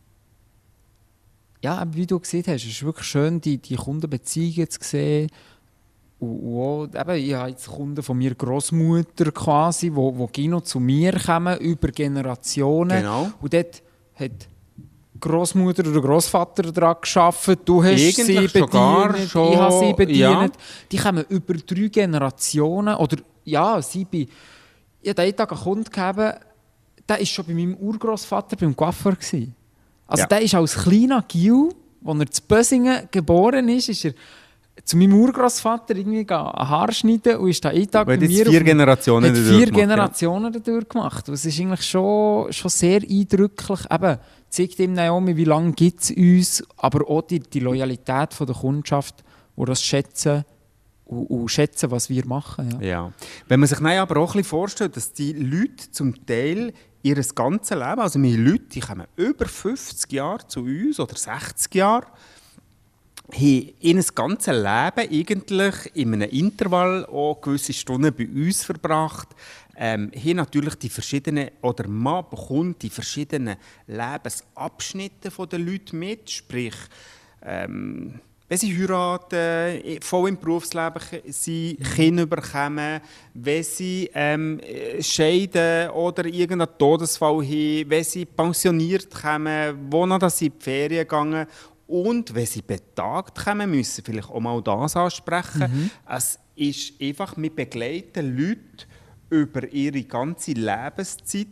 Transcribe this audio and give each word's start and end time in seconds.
ja, 1.62 1.84
wie 1.92 2.06
du 2.06 2.18
gesehen 2.18 2.44
hast, 2.46 2.64
es 2.64 2.70
ist 2.70 2.82
wirklich 2.84 3.06
schön, 3.06 3.40
die, 3.40 3.58
die 3.58 3.76
Kundenbeziehungen 3.76 4.70
zu 4.70 4.78
sehen. 4.80 5.30
Und, 6.18 6.40
und 6.40 6.96
auch, 6.96 7.00
eben, 7.00 7.24
ich 7.24 7.34
habe 7.34 7.50
jetzt 7.50 7.68
Kunden 7.68 8.02
von 8.02 8.18
mir 8.18 8.34
Großmutter 8.34 9.30
quasi, 9.32 9.90
wo, 9.92 10.16
wo 10.16 10.28
Gino 10.32 10.60
zu 10.60 10.80
mir 10.80 11.18
kommen 11.18 11.58
über 11.58 11.88
Generationen. 11.88 12.98
Genau. 12.98 13.30
Und 13.40 13.52
dort 13.52 13.82
hat 14.14 14.48
Großmutter 15.20 15.88
oder 15.88 16.00
Großvater 16.00 16.72
daran 16.72 16.96
gearbeitet, 17.02 17.60
du 17.64 17.82
hast 17.82 17.90
Eigentlich 17.90 18.14
sie 18.14 18.34
bedient, 18.34 19.28
schon, 19.28 19.52
ich 19.52 19.58
habe 19.58 19.78
sie 19.78 19.92
bedient. 19.94 20.18
ja. 20.18 20.50
Die 20.90 20.96
kommen 20.96 21.24
über 21.28 21.54
drei 21.54 21.88
Generationen. 21.88 22.94
Oder 22.94 23.16
ja, 23.44 23.80
sie 23.82 24.04
bei. 24.04 24.26
Ich 25.00 25.10
habe 25.10 25.22
einen 25.22 25.36
Tag 25.36 25.52
einen 25.52 25.60
Kunden 25.60 25.84
gegeben, 25.84 26.32
der 27.08 27.18
war 27.18 27.26
schon 27.26 27.46
bei 27.46 27.54
meinem 27.54 27.74
Urgroßvater 27.76 28.56
beim 28.56 28.76
Coiffeur. 28.76 29.12
Gewesen. 29.12 29.54
Also 30.08 30.22
Ja. 30.22 30.26
der 30.26 30.42
ist 30.42 30.54
als 30.54 30.74
kleiner 30.74 31.22
Gil, 31.28 31.68
als 32.04 32.18
er 32.18 32.30
zu 32.30 32.42
Bösingen 32.42 33.08
geboren 33.10 33.68
ist, 33.68 33.88
ist 33.90 34.04
er 34.06 34.12
zu 34.84 34.96
meinem 34.96 35.14
Urgroßvater 35.14 35.94
irgendwie 35.96 36.24
gehen, 36.24 36.36
ein 36.36 36.68
Haar 36.68 36.90
schneiden 36.92 37.36
und 37.36 37.50
ist 37.50 37.64
da 37.64 37.68
einen 37.68 37.90
Tag 37.90 38.06
bei 38.06 38.16
mir 38.16 38.46
vier 38.46 38.62
Generationen 38.64 39.26
hat 39.30 39.36
dadurch 39.36 39.48
vier 39.48 39.66
gemacht, 39.66 39.78
ja. 39.80 39.86
Generationen 39.86 40.52
dadurch 40.52 40.88
gemacht. 40.88 41.28
Das 41.28 41.44
ist 41.44 41.60
eigentlich 41.60 41.82
schon, 41.82 42.52
schon 42.52 42.70
sehr 42.70 43.02
eindrücklich. 43.02 43.80
Eben, 43.90 44.18
zeigt 44.48 44.78
ihm 44.78 44.94
Naomi, 44.94 45.36
wie 45.36 45.44
lange 45.44 45.72
gibt 45.72 46.02
es 46.02 46.10
uns, 46.10 46.64
aber 46.78 47.08
auch 47.08 47.22
die, 47.22 47.40
die 47.40 47.60
Loyalität 47.60 48.32
von 48.32 48.46
der 48.46 48.56
Kundschaft, 48.56 49.22
die 49.56 49.64
das 49.64 49.82
schätzen 49.82 50.44
und, 51.04 51.26
und 51.26 51.48
schätzen, 51.48 51.90
was 51.90 52.08
wir 52.08 52.24
machen. 52.26 52.78
Ja. 52.80 52.86
Ja. 52.86 53.12
Wenn 53.46 53.60
man 53.60 53.68
sich 53.68 53.78
aber 53.78 54.16
auch 54.20 54.30
ein 54.30 54.38
bisschen 54.38 54.44
vorstellt, 54.44 54.96
dass 54.96 55.12
die 55.12 55.32
Leute 55.32 55.90
zum 55.90 56.24
Teil 56.24 56.72
ihr 57.02 57.22
ganzes 57.34 57.70
Leben, 57.70 58.00
also 58.00 58.18
meine 58.18 58.36
Leute, 58.36 58.64
die 58.64 58.80
kommen 58.80 59.06
über 59.16 59.46
50 59.46 60.12
Jahre 60.12 60.46
zu 60.46 60.60
uns 60.60 61.00
oder 61.00 61.16
60 61.16 61.74
Jahre, 61.74 62.06
haben 63.32 63.72
ihr 63.80 64.02
ganzes 64.14 64.54
Leben 64.54 64.64
eigentlich 64.64 65.74
in 65.94 66.14
einem 66.14 66.30
Intervall 66.30 67.04
auch 67.06 67.40
gewisse 67.40 67.72
Stunden 67.72 68.14
bei 68.14 68.26
uns 68.26 68.64
verbracht. 68.64 69.28
Ähm, 69.76 70.10
haben 70.12 70.36
natürlich 70.36 70.74
die 70.74 70.88
verschiedenen, 70.88 71.50
oder 71.62 71.86
man 71.86 72.24
bekommt 72.28 72.82
die 72.82 72.90
verschiedenen 72.90 73.56
Lebensabschnitte 73.86 75.30
von 75.30 75.48
den 75.48 75.66
Leuten 75.66 75.98
mit, 76.00 76.28
sprich, 76.28 76.74
ähm, 77.42 78.20
wenn 78.48 78.58
sie 78.58 78.74
heiraten, 78.78 79.80
i- 79.84 79.98
voll 80.00 80.30
im 80.30 80.36
Berufsleben 80.38 81.02
sind, 81.26 81.78
Kinder 81.94 82.24
bekommen, 82.26 83.00
wenn 83.34 83.62
sie 83.62 84.08
ähm, 84.14 84.58
äh, 84.60 85.02
scheiden 85.02 85.90
oder 85.90 86.24
irgendeinen 86.24 86.76
Todesfall 86.78 87.42
haben, 87.44 87.84
wenn 87.90 88.04
sie 88.04 88.24
pensioniert 88.24 89.10
kommen, 89.14 89.76
wo 89.90 90.06
noch 90.06 90.18
dass 90.18 90.38
sie 90.38 90.46
in 90.46 90.52
die 90.58 90.64
Ferien 90.64 91.06
gehen 91.06 91.46
und 91.86 92.34
wenn 92.34 92.46
sie 92.46 92.62
betagt 92.62 93.44
kommen, 93.44 93.70
müssen 93.70 94.04
vielleicht 94.04 94.28
auch 94.30 94.40
mal 94.40 94.62
das 94.62 94.96
ansprechen. 94.96 95.90
Es 96.08 96.38
ist 96.56 96.94
einfach, 97.00 97.34
wir 97.36 97.54
begleiten 97.54 98.36
Leute 98.36 98.86
über 99.30 99.66
ihre 99.72 100.02
ganze 100.04 100.52
Lebenszeit 100.52 101.46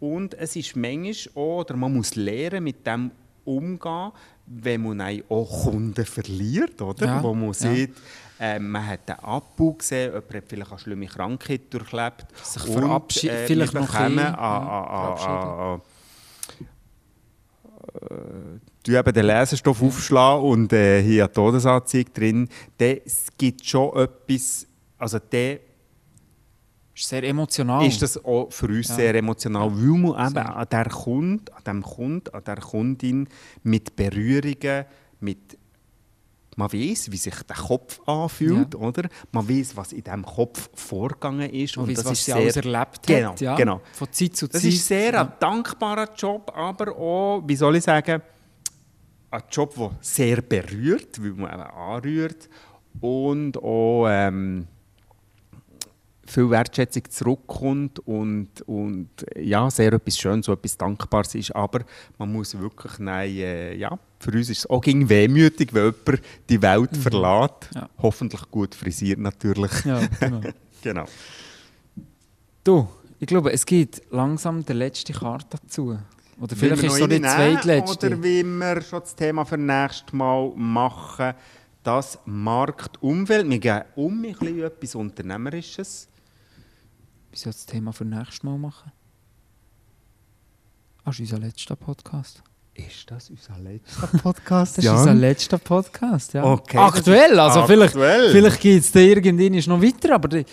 und 0.00 0.34
es 0.34 0.56
ist 0.56 0.76
manchmal 0.76 1.14
auch, 1.34 1.60
oder 1.60 1.76
man 1.76 1.92
muss 1.94 2.14
lernen, 2.16 2.64
mit 2.64 2.86
dem 2.86 3.10
umgehen, 3.44 4.12
wenn 4.50 4.82
man 4.82 5.22
auch 5.28 5.62
Kunden 5.64 6.04
verliert, 6.04 6.80
oder? 6.80 7.06
Ja, 7.06 7.22
Wo 7.22 7.34
man 7.34 7.48
ja. 7.48 7.52
sieht, 7.54 7.94
äh, 8.40 8.58
man 8.58 8.86
hat 8.86 9.08
einen 9.10 9.18
Abbau 9.20 9.72
gesehen, 9.72 10.12
jemand 10.12 10.34
hat 10.34 10.44
vielleicht 10.48 10.70
eine 10.70 10.78
schlimme 10.78 11.06
Krankheit 11.06 11.62
durchlebt. 11.70 12.26
Sich 12.42 12.62
verabschied- 12.62 13.30
vielleicht 13.46 13.74
wir 13.74 13.80
noch 13.80 13.94
ein 13.94 14.14
bisschen, 14.14 14.34
ja, 14.34 15.74
äh, 17.94 18.58
du 18.84 18.98
eben 18.98 19.12
den 19.12 19.26
Lesestoff 19.26 19.82
aufschlagen 19.82 20.44
und 20.44 20.72
äh, 20.72 21.02
hier 21.02 21.24
eine 21.24 21.32
Todesanzeige 21.32 22.10
drin, 22.10 22.48
dann 22.78 22.98
gibt 23.36 23.64
schon 23.66 23.96
etwas, 23.96 24.66
also 24.98 25.18
der 25.18 25.60
Ist 26.98 27.08
sehr 27.08 27.22
emotional. 27.22 27.86
ist 27.86 28.02
das 28.02 28.22
auch 28.24 28.50
für 28.50 28.66
uns 28.66 28.88
Ja. 28.88 28.94
sehr 28.96 29.14
emotional, 29.14 29.70
weil 29.70 29.98
man 30.00 30.28
eben 30.30 30.38
an 30.38 30.66
der 30.70 30.84
Kunde, 30.86 31.52
an 31.54 31.62
dem 31.64 31.82
Kunden, 31.82 32.34
an 32.34 32.42
der 32.44 32.56
Kundin 32.56 33.28
mit 33.62 33.94
Berührungen, 33.94 34.84
mit 35.20 35.56
man 36.56 36.72
weiß, 36.72 37.12
wie 37.12 37.16
sich 37.16 37.36
der 37.44 37.54
Kopf 37.54 38.00
anfühlt, 38.08 38.74
Ja. 38.74 38.80
oder? 38.80 39.08
Man 39.30 39.48
weiß, 39.48 39.76
was 39.76 39.92
in 39.92 40.02
diesem 40.02 40.24
Kopf 40.26 40.68
vorgegangen 40.74 41.48
ist 41.50 41.76
Man 41.76 41.84
und 41.84 41.90
weiss, 41.90 41.98
das 41.98 42.06
was 42.06 42.12
ist 42.18 42.24
sie 42.24 42.32
sehr, 42.32 42.40
alles 42.40 42.56
erlebt 42.56 43.06
genau, 43.06 43.30
hat. 43.30 43.40
Ja. 43.40 43.54
genau. 43.54 43.80
Von 43.92 44.08
Zeit 44.10 44.34
zu 44.36 44.48
Das 44.48 44.62
Zeit. 44.62 44.72
ist 44.72 44.84
sehr 44.88 45.12
ja. 45.12 45.20
ein 45.22 45.32
dankbarer 45.38 46.12
Job, 46.16 46.50
aber 46.52 46.96
auch, 46.98 47.44
wie 47.46 47.54
soll 47.54 47.76
ich 47.76 47.84
sagen, 47.84 48.20
ein 49.30 49.42
Job, 49.52 49.72
der 49.76 49.90
sehr 50.00 50.42
berührt, 50.42 51.22
weil 51.22 51.30
man 51.34 51.52
eben 51.52 51.62
anrührt 51.62 52.48
und 53.00 53.56
auch 53.58 54.08
ähm, 54.08 54.66
viel 56.30 56.50
Wertschätzung 56.50 57.02
zurückkommt 57.10 58.00
und, 58.00 58.62
und 58.66 59.08
ja, 59.36 59.70
sehr 59.70 59.92
etwas 59.92 60.18
Schönes, 60.18 60.46
so 60.46 60.52
etwas 60.52 60.76
Dankbares 60.76 61.34
ist. 61.34 61.54
Aber 61.54 61.80
man 62.18 62.32
muss 62.32 62.58
wirklich, 62.58 62.98
nein, 62.98 63.30
äh, 63.30 63.74
ja, 63.76 63.98
für 64.20 64.32
uns 64.32 64.50
ist 64.50 64.58
es 64.58 64.66
auch 64.70 64.80
gegen 64.80 65.08
wehmütig, 65.08 65.72
wenn 65.72 65.94
jemand 65.94 66.22
die 66.48 66.62
Welt 66.62 66.96
verlässt. 66.96 67.70
Ja. 67.74 67.88
Hoffentlich 67.98 68.42
gut 68.50 68.74
frisiert 68.74 69.18
natürlich. 69.18 69.72
Ja, 69.84 70.00
genau. 70.20 70.40
genau. 70.82 71.04
Du, 72.64 72.88
ich 73.18 73.26
glaube, 73.26 73.52
es 73.52 73.64
geht 73.64 74.02
langsam 74.10 74.64
der 74.64 74.76
letzte 74.76 75.12
Karte 75.12 75.58
dazu. 75.62 75.98
Oder 76.40 76.54
vielleicht 76.54 76.84
ist 76.84 76.92
es 76.92 76.98
so 76.98 77.06
die 77.06 77.20
zweitletzte. 77.20 78.06
Oder 78.06 78.22
wie 78.22 78.44
wir 78.44 78.80
schon 78.82 79.00
das 79.00 79.14
Thema 79.14 79.44
für 79.44 79.58
nächstes 79.58 80.12
Mal 80.12 80.52
machen, 80.54 81.34
das 81.82 82.18
Marktumfeld. 82.26 83.48
Wir 83.48 83.58
gehen 83.58 83.82
um 83.96 84.24
ein 84.24 84.32
bisschen 84.32 84.62
etwas 84.62 84.94
Unternehmerisches. 84.94 86.08
Wie 87.38 87.42
soll 87.42 87.52
das 87.52 87.66
Thema 87.66 87.92
für 87.92 88.04
nächstes 88.04 88.42
Mal 88.42 88.58
machen? 88.58 88.90
Ah, 91.04 91.10
das 91.10 91.20
ist 91.20 91.32
unser 91.32 91.38
letzter 91.46 91.76
Podcast. 91.76 92.42
Ist 92.74 93.08
das 93.08 93.30
unser 93.30 93.56
letzter 93.60 94.06
Podcast? 94.24 94.78
Das 94.78 94.84
ist 94.84 94.90
unser 94.90 95.14
letzter 95.14 95.58
Podcast, 95.58 96.34
ja. 96.34 96.42
Okay, 96.42 96.78
Aktuell, 96.78 97.38
also 97.38 97.64
vielleicht, 97.64 97.94
aktuell. 97.94 98.32
vielleicht 98.32 98.60
geht 98.60 98.82
es 98.82 98.90
da 98.90 98.98
irgendwann 98.98 99.52
noch 99.68 99.80
weiter, 99.80 100.16
aber 100.16 100.26
der, 100.26 100.44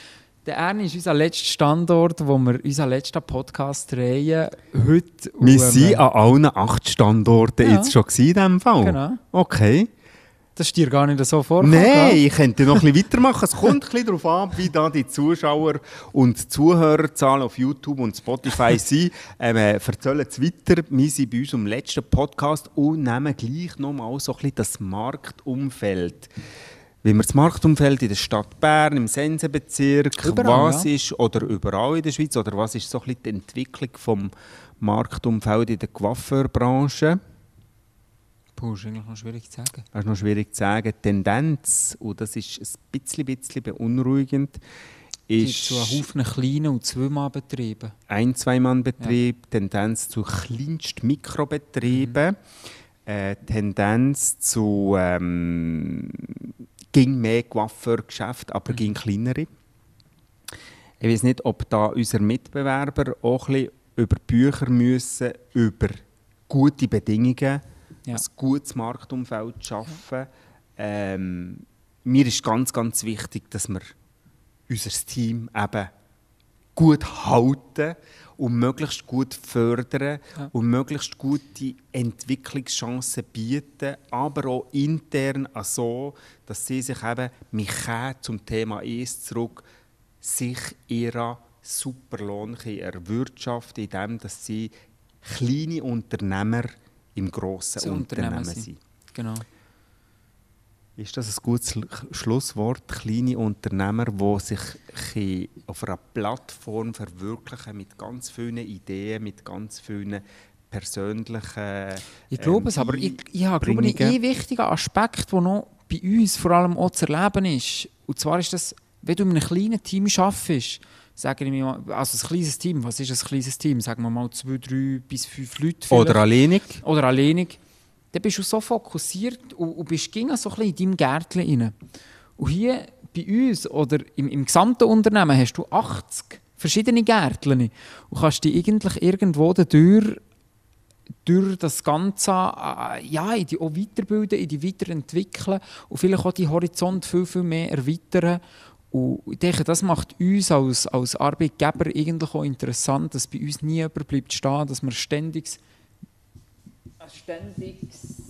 der 0.46 0.58
Ernie 0.58 0.86
ist 0.86 0.94
unser 0.94 1.16
letzter 1.16 1.46
Standort, 1.46 2.20
wo 2.28 2.38
wir 2.38 2.64
unseren 2.64 2.90
letzten 2.90 3.24
Podcast 3.24 3.92
drehen. 3.92 4.48
Heute. 4.86 5.32
Wir 5.40 5.58
sind 5.60 5.94
ähm, 5.94 6.00
an 6.00 6.10
allen 6.12 6.46
acht 6.46 6.88
Standorten 6.88 7.66
Ja. 7.68 7.78
jetzt 7.78 7.92
schon 7.92 8.04
in 8.16 8.26
diesem 8.36 8.62
Fall. 8.62 8.86
Genau. 8.86 9.12
Okay. 9.32 9.88
Das 10.58 10.68
ist 10.68 10.78
dir 10.78 10.90
gar 10.90 11.06
nicht 11.06 11.24
so 11.26 11.44
vorgekommen. 11.44 11.84
Nein, 11.84 12.16
ich 12.16 12.34
könnte 12.34 12.64
noch 12.64 12.82
ein 12.82 12.94
bisschen 12.94 13.12
weitermachen. 13.12 13.44
Es 13.44 13.52
kommt 13.52 13.74
ein 13.74 13.80
bisschen 13.92 14.06
darauf 14.06 14.26
an, 14.26 14.52
wie 14.56 14.70
da 14.70 14.90
die 14.90 15.06
Zuschauer- 15.06 15.82
und 16.14 16.50
Zuhörerzahlen 16.50 17.44
auf 17.44 17.58
YouTube 17.58 18.00
und 18.00 18.16
Spotify 18.16 18.80
sind. 18.80 19.12
Ähm, 19.38 19.58
äh, 19.58 19.74
erzählen 19.74 20.26
es 20.26 20.42
weiter. 20.42 20.82
Wir 20.90 21.10
sind 21.10 21.30
bei 21.30 21.40
unserem 21.40 21.68
letzten 21.68 22.06
Podcast 22.06 22.72
und 22.74 23.04
nehmen 23.04 23.36
gleich 23.36 23.78
nochmal 23.80 24.18
so 24.22 24.32
ein 24.32 24.38
bisschen 24.38 24.56
das 24.56 24.80
Marktumfeld. 24.80 26.30
Wie 27.04 27.14
wir 27.14 27.22
das 27.22 27.34
Marktumfeld 27.34 28.02
in 28.04 28.08
der 28.08 28.16
Stadt 28.16 28.58
Bern, 28.62 28.96
im 28.96 29.10
Sensenbezirk, 29.10 30.26
Überall, 30.26 30.70
was 30.70 30.86
ja. 30.86 30.92
ist, 30.92 31.20
oder 31.20 31.42
überall 31.42 31.98
in 31.98 32.04
der 32.04 32.14
Schweiz, 32.14 32.38
oder 32.38 32.56
was 32.56 32.76
ist 32.76 32.90
so 32.90 33.00
ein 33.00 33.08
bisschen 33.08 33.24
die 33.26 33.30
Entwicklung 33.32 33.90
vom 33.96 34.32
Marktumfeld 34.80 35.70
in 35.72 35.80
der 35.80 35.90
Coiffeurbranche? 35.90 37.20
Puh, 38.56 38.74
ist 38.74 38.86
eigentlich 38.86 39.06
noch 39.06 39.18
schwierig 39.18 39.50
zu 39.50 39.58
sagen. 39.58 39.84
Das 39.92 40.04
ist 40.04 40.08
noch 40.08 40.16
schwierig 40.16 40.54
zu 40.54 40.60
sagen. 40.60 40.94
Die 40.96 41.02
Tendenz, 41.02 41.98
und 42.00 42.22
das 42.22 42.36
ist 42.36 42.62
ein 42.62 42.68
bisschen, 42.92 43.26
bisschen 43.26 43.64
beunruhigend, 43.64 44.60
Es 45.28 45.28
gibt 45.28 45.50
ist 45.50 45.72
einen 45.72 45.82
Haufen 45.82 46.24
kleinen 46.24 46.68
und 46.68 46.86
Zweimann-Betrieben. 46.86 47.92
ein-, 48.08 48.36
Zwei-Mann-Betrieb, 48.36 49.50
Tendenz 49.50 50.08
zu 50.08 50.22
Kleinst-Mikrobetrieben, 50.22 52.36
äh, 53.06 53.36
Tendenz 53.36 54.38
zu 54.40 54.96
ähm, 54.98 56.12
ging 56.92 57.20
mehr 57.20 57.42
Coiffeurgeschäft, 57.44 58.54
aber 58.54 58.74
ging 58.74 58.94
kleinere. 58.94 59.48
Ich 61.00 61.10
weiß 61.10 61.24
nicht, 61.24 61.44
ob 61.44 61.68
da 61.70 61.88
unsere 61.88 62.24
Mitbewerber 62.24 63.18
auch 63.22 63.50
ein 63.50 63.54
bisschen 63.54 63.72
über 63.98 64.16
Bücher 64.26 64.70
müssen, 64.70 65.34
über 65.54 65.90
gute 66.48 66.88
Bedingungen, 66.88 67.60
Ja. 68.06 68.16
ein 68.16 68.22
gutes 68.36 68.76
Marktumfeld 68.76 69.66
schaffen. 69.66 70.28
Ähm, 70.78 71.66
mir 72.04 72.26
ist 72.26 72.44
ganz, 72.44 72.72
ganz 72.72 73.04
wichtig, 73.04 73.50
dass 73.50 73.68
wir 73.68 73.82
unser 74.70 74.90
Team 74.90 75.50
eben 75.56 75.90
gut 76.76 77.26
halten 77.26 77.96
und 78.38 78.54
möglichst 78.56 79.08
gut 79.08 79.34
fördern 79.34 80.20
Ja. 80.38 80.50
und 80.52 80.68
möglichst 80.68 81.18
gute 81.18 81.76
Entwicklungschancen 81.92 83.24
bieten, 83.32 83.96
aber 84.12 84.50
auch 84.50 84.68
intern 84.74 85.48
auch 85.54 85.64
so, 85.64 86.14
dass 86.46 86.66
sie 86.68 86.82
sich 86.82 87.02
eben, 87.02 87.30
mich 87.52 87.72
zum 88.22 88.46
Thema 88.46 88.82
ES 88.84 89.24
zurück, 89.24 89.64
sich 90.20 90.60
ihrer 90.88 91.40
Superlohn 91.62 92.56
erwirtschaften 92.56 93.86
indem 93.86 94.20
dass 94.20 94.46
sie 94.46 94.70
kleine 95.22 95.84
Unternehmer 95.84 96.64
im 97.16 97.32
grossen 97.32 97.80
Zu 97.80 97.92
Unternehmen 97.92 98.28
Unternehmen 98.38 98.46
sind. 98.46 98.64
sind. 98.64 98.78
Genau. 99.14 99.34
Ist 100.98 101.18
das 101.18 101.28
ein 101.38 101.44
gutes 101.44 101.74
Schlu- 101.76 101.88
Schlusswort? 102.14 102.88
Kleine 102.88 103.38
Unternehmer, 103.38 104.06
die 104.06 104.40
sich 104.40 105.50
auf 105.68 105.84
einer 105.84 105.98
Plattform 105.98 106.94
verwirklichen 106.94 107.76
mit 107.76 107.98
ganz 107.98 108.30
vielen 108.30 108.58
Ideen, 108.58 109.24
mit 109.24 109.44
ganz 109.44 109.80
vielen 109.82 110.22
persönlichen. 110.70 111.96
Ich 112.30 112.40
glaube 112.40 112.70
es, 112.70 112.78
ähm, 112.78 112.82
aber 112.82 112.94
ich, 112.96 113.14
ich 113.32 113.46
habe 113.46 113.66
glaube 113.66 113.86
ich, 113.86 113.94
Einbringungen. 114.00 114.16
ein 114.16 114.22
wichtiger 114.22 114.72
Aspekt, 114.72 115.32
der 115.34 115.42
noch 115.42 115.68
bei 115.90 116.00
uns 116.02 116.38
vor 116.38 116.52
allem 116.52 116.78
auch 116.78 116.92
zu 116.92 117.06
erleben 117.08 117.46
ist. 117.46 117.90
Und 118.06 118.18
zwar 118.20 118.40
ist 118.40 118.54
das, 118.54 118.74
wenn 119.02 119.16
du 119.16 119.24
in 119.24 119.32
einem 119.32 119.42
kleinen 119.42 119.84
Team 119.84 120.08
arbeitest, 120.18 120.80
sagen 121.16 121.52
wir 121.52 121.66
mal, 121.66 121.94
also 121.94 122.18
ein 122.18 122.28
kleines 122.28 122.58
Team, 122.58 122.84
was 122.84 123.00
ist 123.00 123.10
ein 123.10 123.28
kleines 123.28 123.58
Team? 123.58 123.82
Sagen 123.82 124.04
wir 124.04 124.10
mal 124.10 124.30
zwei, 124.30 124.58
drei 124.58 125.02
bis 125.08 125.26
fünf 125.26 125.58
Leute. 125.60 125.88
Oder 125.90 126.04
vielleicht. 126.04 126.18
alleinig. 126.18 126.62
Oder 126.84 127.04
alleinig. 127.06 127.60
Dann 128.12 128.22
bist 128.22 128.38
du 128.38 128.44
so 128.44 128.62
fokussiert 128.62 129.54
und, 129.54 129.72
und 129.72 129.88
bist 129.88 130.12
ging 130.12 130.36
so 130.36 130.50
ein 130.50 130.56
bisschen 130.56 130.70
in 130.70 130.76
deinem 130.76 130.98
Gärtchen 130.98 131.42
rein. 131.42 131.74
Und 132.38 132.50
hier 132.50 132.86
bei 133.16 133.26
uns 133.26 133.70
oder 133.70 133.98
im, 134.16 134.28
im 134.28 134.46
gesamten 134.46 134.84
Unternehmen 134.84 135.38
hast 135.38 135.54
du 135.54 135.66
80 135.70 136.42
verschiedene 136.58 137.04
Gärtchen 137.04 137.72
und 138.10 138.20
kannst 138.20 138.44
dich 138.44 138.68
eigentlich 138.68 139.02
irgendwo 139.02 139.54
dadurch 139.54 140.18
durch 141.24 141.58
das 141.58 141.84
Ganze 141.84 142.32
äh, 142.32 143.06
ja, 143.06 143.34
in 143.34 143.46
die 143.46 143.60
auch 143.60 143.72
weiterbilden, 143.76 144.40
in 144.40 144.48
die 144.48 144.64
weiterentwickeln 144.64 145.60
und 145.90 145.98
vielleicht 145.98 146.26
auch 146.26 146.32
die 146.32 146.48
Horizont 146.48 147.06
viel, 147.06 147.26
viel 147.26 147.44
mehr 147.44 147.72
erweitern. 147.72 148.40
Und 148.96 149.20
ich 149.34 149.40
denke, 149.40 149.66
das 149.66 149.82
macht 149.82 150.16
uns 150.22 150.50
als, 150.52 150.88
als 150.88 151.18
Arbeitgeber 151.18 151.88
eigentlich 151.94 152.34
auch 152.34 152.44
interessant, 152.44 153.14
dass 153.14 153.28
bei 153.28 153.40
uns 153.40 153.62
nie 153.62 153.76
jemand 153.76 154.08
bleibt 154.08 154.32
stehen, 154.32 154.66
dass 154.68 154.82
wir 154.82 154.92
ständig 154.92 155.50
ein 156.98 157.10
ständiges 157.10 158.22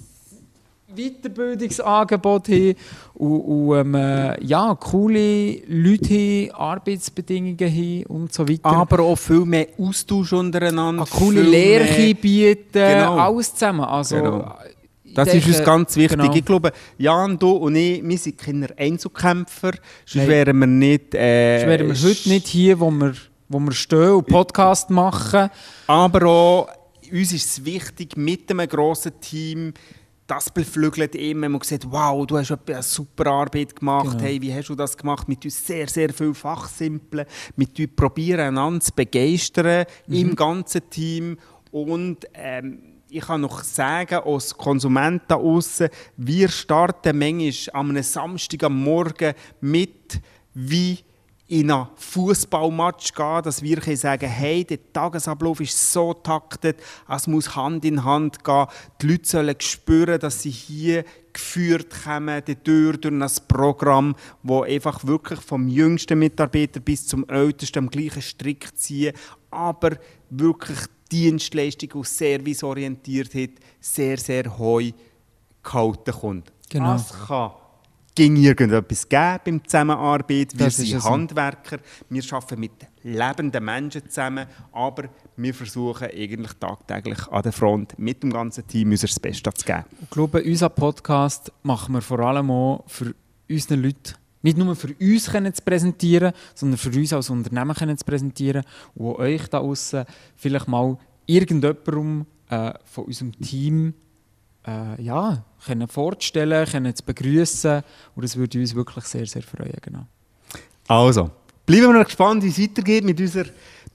Weiterbildungsangebot 0.88 2.48
haben 2.48 2.76
und, 3.14 3.42
und 3.42 3.78
ähm, 3.78 3.96
äh, 3.96 4.44
ja, 4.44 4.74
coole 4.76 5.60
Leute 5.68 6.50
haben, 6.54 6.80
Arbeitsbedingungen 6.80 7.60
haben 7.60 8.04
und 8.08 8.34
so 8.34 8.48
weiter. 8.50 8.66
Aber 8.66 9.04
auch 9.04 9.18
viel 9.18 9.46
mehr 9.46 9.68
Austausch 9.78 10.34
untereinander. 10.34 11.04
Eine 11.04 11.12
coole 11.12 11.42
viel 11.42 11.50
Lehre 11.52 12.16
bieten, 12.16 12.72
Genau. 12.74 13.18
alles 13.18 13.54
zusammen. 13.54 13.82
Also, 13.82 14.16
Genau. 14.16 14.56
Das 15.16 15.34
ist 15.34 15.48
uns 15.48 15.64
ganz 15.64 15.96
wichtig. 15.96 16.20
genau. 16.20 16.34
Ich 16.34 16.46
glaube, 16.46 16.72
Jan, 16.98 17.40
du 17.40 17.52
und 17.52 17.76
ich, 17.76 18.04
wir 18.04 18.18
sind 18.18 18.38
keine 18.38 18.68
Einzelkämpfer. 18.78 19.72
Sonst 20.06 20.16
Nein. 20.16 20.28
wären 20.28 20.60
wir 20.60 20.68
nicht... 20.68 21.16
Äh, 21.16 21.60
Sonst 21.60 21.70
wären 21.70 21.88
wir 21.88 22.10
heute 22.10 22.30
nicht 22.30 22.48
hier, 22.48 22.80
wo 22.80 22.92
wir, 22.92 23.14
wo 23.48 23.60
wir 23.60 23.72
stehen 23.72 24.12
und 24.12 24.28
Podcast 24.28 24.90
machen. 24.90 25.50
Aber 25.88 26.26
auch, 26.28 26.70
uns 27.12 27.34
ist 27.34 27.46
es 27.46 27.66
wichtig, 27.66 28.18
mit 28.18 28.52
einem 28.52 28.68
grossen 28.68 29.14
Team, 29.22 29.74
das 30.28 30.50
beflügelt 30.50 31.16
immer. 31.16 31.48
Man 31.50 31.62
sieht, 31.62 31.90
wow, 31.90 32.26
du 32.26 32.38
hast 32.38 32.52
eine 32.52 32.84
super 32.84 33.28
Arbeit 33.28 33.76
gemacht. 33.76 34.18
Genau. 34.18 34.24
Hey, 34.24 34.42
wie 34.42 34.54
hast 34.54 34.70
du 34.70 34.76
das 34.76 34.98
gemacht? 34.98 35.28
Mit 35.28 35.46
uns 35.46 35.66
sehr, 35.66 35.88
sehr 35.88 36.12
viel 36.12 36.34
Fachsimpeln. 36.34 37.26
Mit 37.56 37.80
uns 37.80 37.90
probieren, 37.96 38.42
einander 38.42 38.82
zu 38.82 38.92
begeistern 38.94 39.86
im 40.08 40.36
ganzen 40.36 40.90
Team. 40.90 41.38
Und 41.72 42.26
ähm, 42.34 42.95
ich 43.10 43.22
kann 43.22 43.42
noch 43.42 43.64
sagen, 43.64 44.20
als 44.26 44.56
Konsument 44.56 45.24
da 45.28 45.36
außen, 45.36 45.90
wir 46.18 46.50
starten 46.50 47.18
manchmal 47.18 47.82
an 47.82 47.90
einem 47.92 48.04
Samstag 48.04 48.64
am 48.64 48.84
Morgen 48.84 49.34
mit, 49.62 50.22
wie 50.54 51.00
in 51.48 51.70
einen 51.70 51.88
Fußballmatch 51.96 53.14
gehen, 53.14 53.44
dass 53.44 53.62
wir 53.62 53.96
sagen 53.96 54.28
hey, 54.28 54.64
der 54.66 54.92
Tagesablauf 54.92 55.60
ist 55.60 55.94
so 55.94 56.14
taktet, 56.14 56.82
es 57.08 57.28
muss 57.28 57.56
Hand 57.56 57.86
in 57.86 58.04
Hand 58.04 58.44
gehen. 58.44 58.66
Die 59.00 59.08
Leute 59.08 59.30
sollen 59.30 59.56
spüren, 59.60 60.20
dass 60.20 60.42
sie 60.42 60.50
hier 60.50 61.06
geführt 61.32 61.94
kommen, 62.04 62.44
die 62.46 62.56
Tür 62.56 62.94
durch 62.94 63.14
ein 63.14 63.30
Programm, 63.48 64.16
wo 64.42 64.64
einfach 64.64 65.06
wirklich 65.06 65.40
vom 65.42 65.68
jüngsten 65.68 66.18
Mitarbeiter 66.18 66.80
bis 66.80 67.06
zum 67.06 67.28
ältesten 67.30 67.80
am 67.80 67.90
gleichen 67.90 68.24
Strick 68.24 68.76
ziehen, 68.76 69.14
aber 69.52 69.98
wirklich 70.32 70.80
Dienstleistung 71.12 71.92
und 71.94 72.08
Serviceorientiertheit 72.08 73.52
sehr, 73.80 74.18
sehr 74.18 74.58
heu 74.58 74.92
gehalten 75.64 76.12
kommt. 76.12 76.52
Genau. 76.70 76.96
Es 76.96 77.14
kann 77.28 77.52
ging 78.16 78.38
irgendetwas 78.38 79.08
geben 79.08 79.40
beim 79.44 79.64
Zusammenarbeit. 79.66 80.58
Wir 80.58 80.66
Das 80.66 80.78
sind. 80.78 81.04
Handwerker, 81.04 81.80
wir 82.10 82.24
arbeiten 82.32 82.60
mit 82.60 82.72
lebenden 83.04 83.64
Menschen 83.64 84.10
zusammen, 84.10 84.48
aber 84.72 85.10
wir 85.36 85.54
versuchen 85.54 86.08
eigentlich 86.08 86.54
tagtäglich 86.54 87.28
an 87.28 87.44
der 87.44 87.52
Front 87.52 88.00
mit 88.00 88.24
dem 88.24 88.32
ganzen 88.32 88.66
Team 88.66 88.92
unser 88.92 89.08
Bestes 89.20 89.54
zu 89.54 89.66
geben. 89.66 89.84
Ich 90.02 90.10
glaube, 90.10 90.42
unseren 90.42 90.74
Podcast 90.74 91.52
machen 91.64 91.94
wir 91.94 92.02
vor 92.02 92.20
allem 92.20 92.50
auch 92.50 92.84
für 92.88 93.14
unsere 93.50 93.76
Leute. 93.76 94.14
Nicht 94.46 94.60
nur 94.60 94.76
für 94.76 94.94
uns 95.02 95.32
können 95.32 95.52
zu 95.56 95.64
präsentieren, 95.64 96.32
sondern 96.54 96.78
für 96.78 96.92
uns 96.92 97.12
als 97.12 97.32
Unternehmen 97.32 97.74
können 97.74 97.98
zu 97.98 98.06
präsentieren 98.06 98.64
und 98.94 99.16
euch 99.16 99.48
da 99.48 99.58
außen 99.58 100.06
vielleicht 100.36 100.68
mal 100.68 101.00
irgendjemandem 101.26 102.28
äh, 102.50 102.74
von 102.84 103.06
unserem 103.06 103.32
Team 103.40 103.96
äh, 104.68 105.02
ja, 105.02 105.44
können 105.66 105.88
vorzustellen, 105.88 106.68
können 106.68 106.96
zu 106.96 107.04
begrüßen 107.04 107.82
und 108.14 108.24
das 108.24 108.38
würde 108.38 108.60
uns 108.60 108.76
wirklich 108.76 109.06
sehr, 109.06 109.26
sehr 109.26 109.42
freuen. 109.42 109.80
Genau. 109.82 110.06
Also, 110.90 111.32
bleiben 111.66 111.88
wir 111.88 111.94
noch 111.94 112.06
gespannt, 112.06 112.44
wie 112.44 112.50
es 112.50 112.62
weitergeht 112.62 113.04
mit 113.04 113.20
unserer 113.20 113.48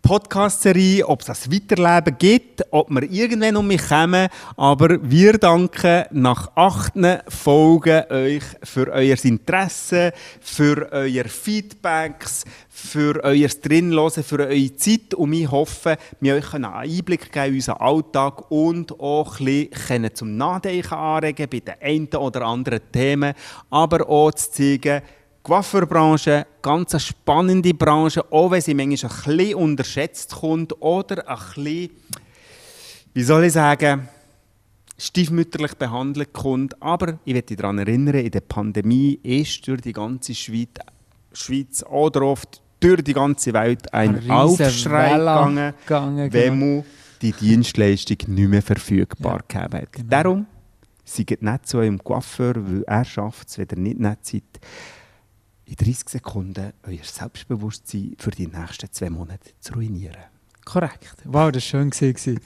Podcast-Serie, 0.03 1.07
ob 1.07 1.21
es 1.21 1.27
das 1.27 1.51
Weiterleben 1.51 2.17
gibt, 2.19 2.65
ob 2.71 2.91
wir 2.91 3.03
irgendwann 3.03 3.57
um 3.57 3.67
mich 3.67 3.87
kommen. 3.87 4.29
Aber 4.57 4.99
wir 5.03 5.39
danken 5.39 6.05
nach 6.11 6.51
acht 6.55 6.95
Folgen 7.29 8.05
euch 8.11 8.43
für 8.63 8.91
euer 8.91 9.17
Interesse, 9.23 10.13
für 10.41 10.89
euer 10.91 11.25
Feedbacks, 11.25 12.45
für 12.69 13.23
euer 13.23 13.49
Drinlosen, 13.49 14.25
für 14.25 14.41
eure 14.41 14.77
Zeit. 14.77 15.15
Und 15.15 15.33
wir 15.33 15.51
hoffen, 15.51 15.97
wir 16.21 16.35
euch 16.35 16.55
einen 16.55 16.65
Einblick 16.65 17.31
geben 17.31 17.49
in 17.49 17.55
unseren 17.57 17.77
Alltag 17.77 18.51
und 18.51 18.99
auch 18.99 19.39
ein 19.39 19.69
bisschen 19.69 20.15
zum 20.15 20.37
Nachdenken 20.37 20.95
anregen 20.95 21.49
bei 21.51 21.61
den 21.61 21.75
einen 21.81 22.09
oder 22.09 22.43
anderen 22.43 22.81
Themen, 22.93 23.35
aber 23.71 24.09
auch 24.09 24.33
zu 24.33 24.51
zeigen, 24.51 25.03
Coiffeurbranche, 25.43 26.47
ganz 26.61 26.93
eine 26.95 27.01
spannende 27.01 27.73
Branche, 27.73 28.25
auch 28.31 28.51
wenn 28.51 28.61
sie 28.61 28.75
manchmal 28.75 29.11
ein 29.13 29.37
bisschen 29.37 29.55
unterschätzt 29.55 30.33
kommt 30.33 30.81
oder 30.81 31.27
ein 31.29 31.37
bisschen, 31.55 31.91
wie 33.15 33.23
soll 33.23 33.45
ich 33.45 33.55
sagen, 33.55 34.09
stiefmütterlich 34.99 35.75
behandelt 35.75 36.33
kommt. 36.33 36.81
Aber 36.83 37.19
ich 37.25 37.33
möchte 37.33 37.57
daran 37.57 37.79
erinnern, 37.79 38.17
in 38.17 38.31
der 38.31 38.43
Pandemie 38.43 39.19
ist 39.23 39.67
durch 39.67 39.81
die 39.81 39.95
ganze 39.95 40.35
Schweiz, 40.35 40.69
Schweiz 41.33 41.83
oder 41.89 42.23
oft 42.23 42.61
durch 42.81 43.03
die 43.03 43.15
ganze 43.15 43.53
Welt 43.53 43.93
ein 43.95 44.15
riesen 44.17 44.31
Aufschrei 44.31 45.19
gegangen, 45.19 45.75
gegangen, 45.83 46.33
wenn 46.33 46.61
genau. 46.61 46.77
man 46.77 46.85
die 47.23 47.33
Dienstleistung 47.33 48.17
nicht 48.29 48.49
mehr 48.49 48.63
verfügbar 48.63 49.41
Ja, 49.53 49.63
gegeben 49.63 49.83
hat. 49.83 49.93
genau. 49.93 50.09
Darum 50.09 50.47
seid 51.05 51.43
nicht 51.43 51.67
zu 51.69 51.79
eurem 51.79 52.03
Coiffeur, 52.03 52.55
weil 52.57 52.83
er 52.85 53.05
schafft 53.05 53.49
es, 53.49 53.59
wenn 53.59 53.69
ihr 53.71 53.79
nicht 53.79 54.01
nett 54.01 54.19
seid, 54.23 54.43
in 55.71 55.77
30 55.77 56.09
Sekunden 56.09 56.73
euer 56.83 57.05
Selbstbewusstsein 57.05 58.17
für 58.19 58.31
die 58.33 58.49
nächsten 58.49 58.91
zwei 58.91 59.09
Monate 59.09 59.51
zu 59.61 59.75
ruinieren. 59.75 60.17
Korrekt. 60.65 61.15
Wow, 61.25 61.53
das 61.53 61.73
war 61.73 61.93
schön. 61.93 62.41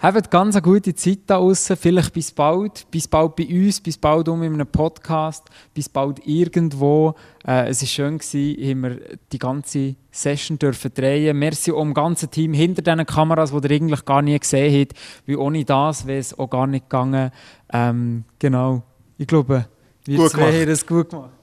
Habt 0.00 0.30
ganz 0.30 0.54
eine 0.54 0.62
gute 0.62 0.94
Zeit 0.94 1.20
da 1.26 1.38
draußen. 1.38 1.76
Vielleicht 1.76 2.12
bis 2.12 2.30
bald. 2.30 2.88
Bis 2.90 3.08
bald 3.08 3.34
bei 3.34 3.46
uns, 3.46 3.80
bis 3.80 3.96
bald 3.96 4.28
um 4.28 4.42
in 4.44 4.54
einem 4.54 4.66
Podcast, 4.66 5.48
bis 5.74 5.88
bald 5.88 6.24
irgendwo. 6.24 7.14
Äh, 7.44 7.68
es 7.68 7.80
war 7.82 7.88
schön, 7.88 8.18
gewesen, 8.18 8.70
haben 8.70 8.82
wir 8.82 9.18
die 9.32 9.38
ganze 9.38 9.96
Session 10.10 10.58
dürfen 10.58 10.92
drehen. 10.94 11.36
Merci 11.38 11.72
auch 11.72 11.82
dem 11.82 11.94
ganzen 11.94 12.30
Team 12.30 12.52
hinter 12.52 12.82
diesen 12.82 13.06
Kameras, 13.06 13.50
die 13.50 13.56
ihr 13.56 13.70
eigentlich 13.70 14.04
gar 14.04 14.22
nie 14.22 14.38
gesehen 14.38 14.80
habt. 14.80 14.94
Weil 15.26 15.36
ohne 15.36 15.64
das 15.64 16.06
wäre 16.06 16.20
es 16.20 16.38
auch 16.38 16.48
gar 16.48 16.68
nicht 16.68 16.88
gegangen. 16.88 17.32
Ähm, 17.72 18.24
genau. 18.38 18.82
Ich 19.16 19.26
glaube, 19.26 19.66
wir 20.04 20.16
Gut 20.16 20.30
zwei 20.30 20.60
haben 20.60 20.70
es 20.70 20.86
gut 20.86 21.10
gemacht. 21.10 21.37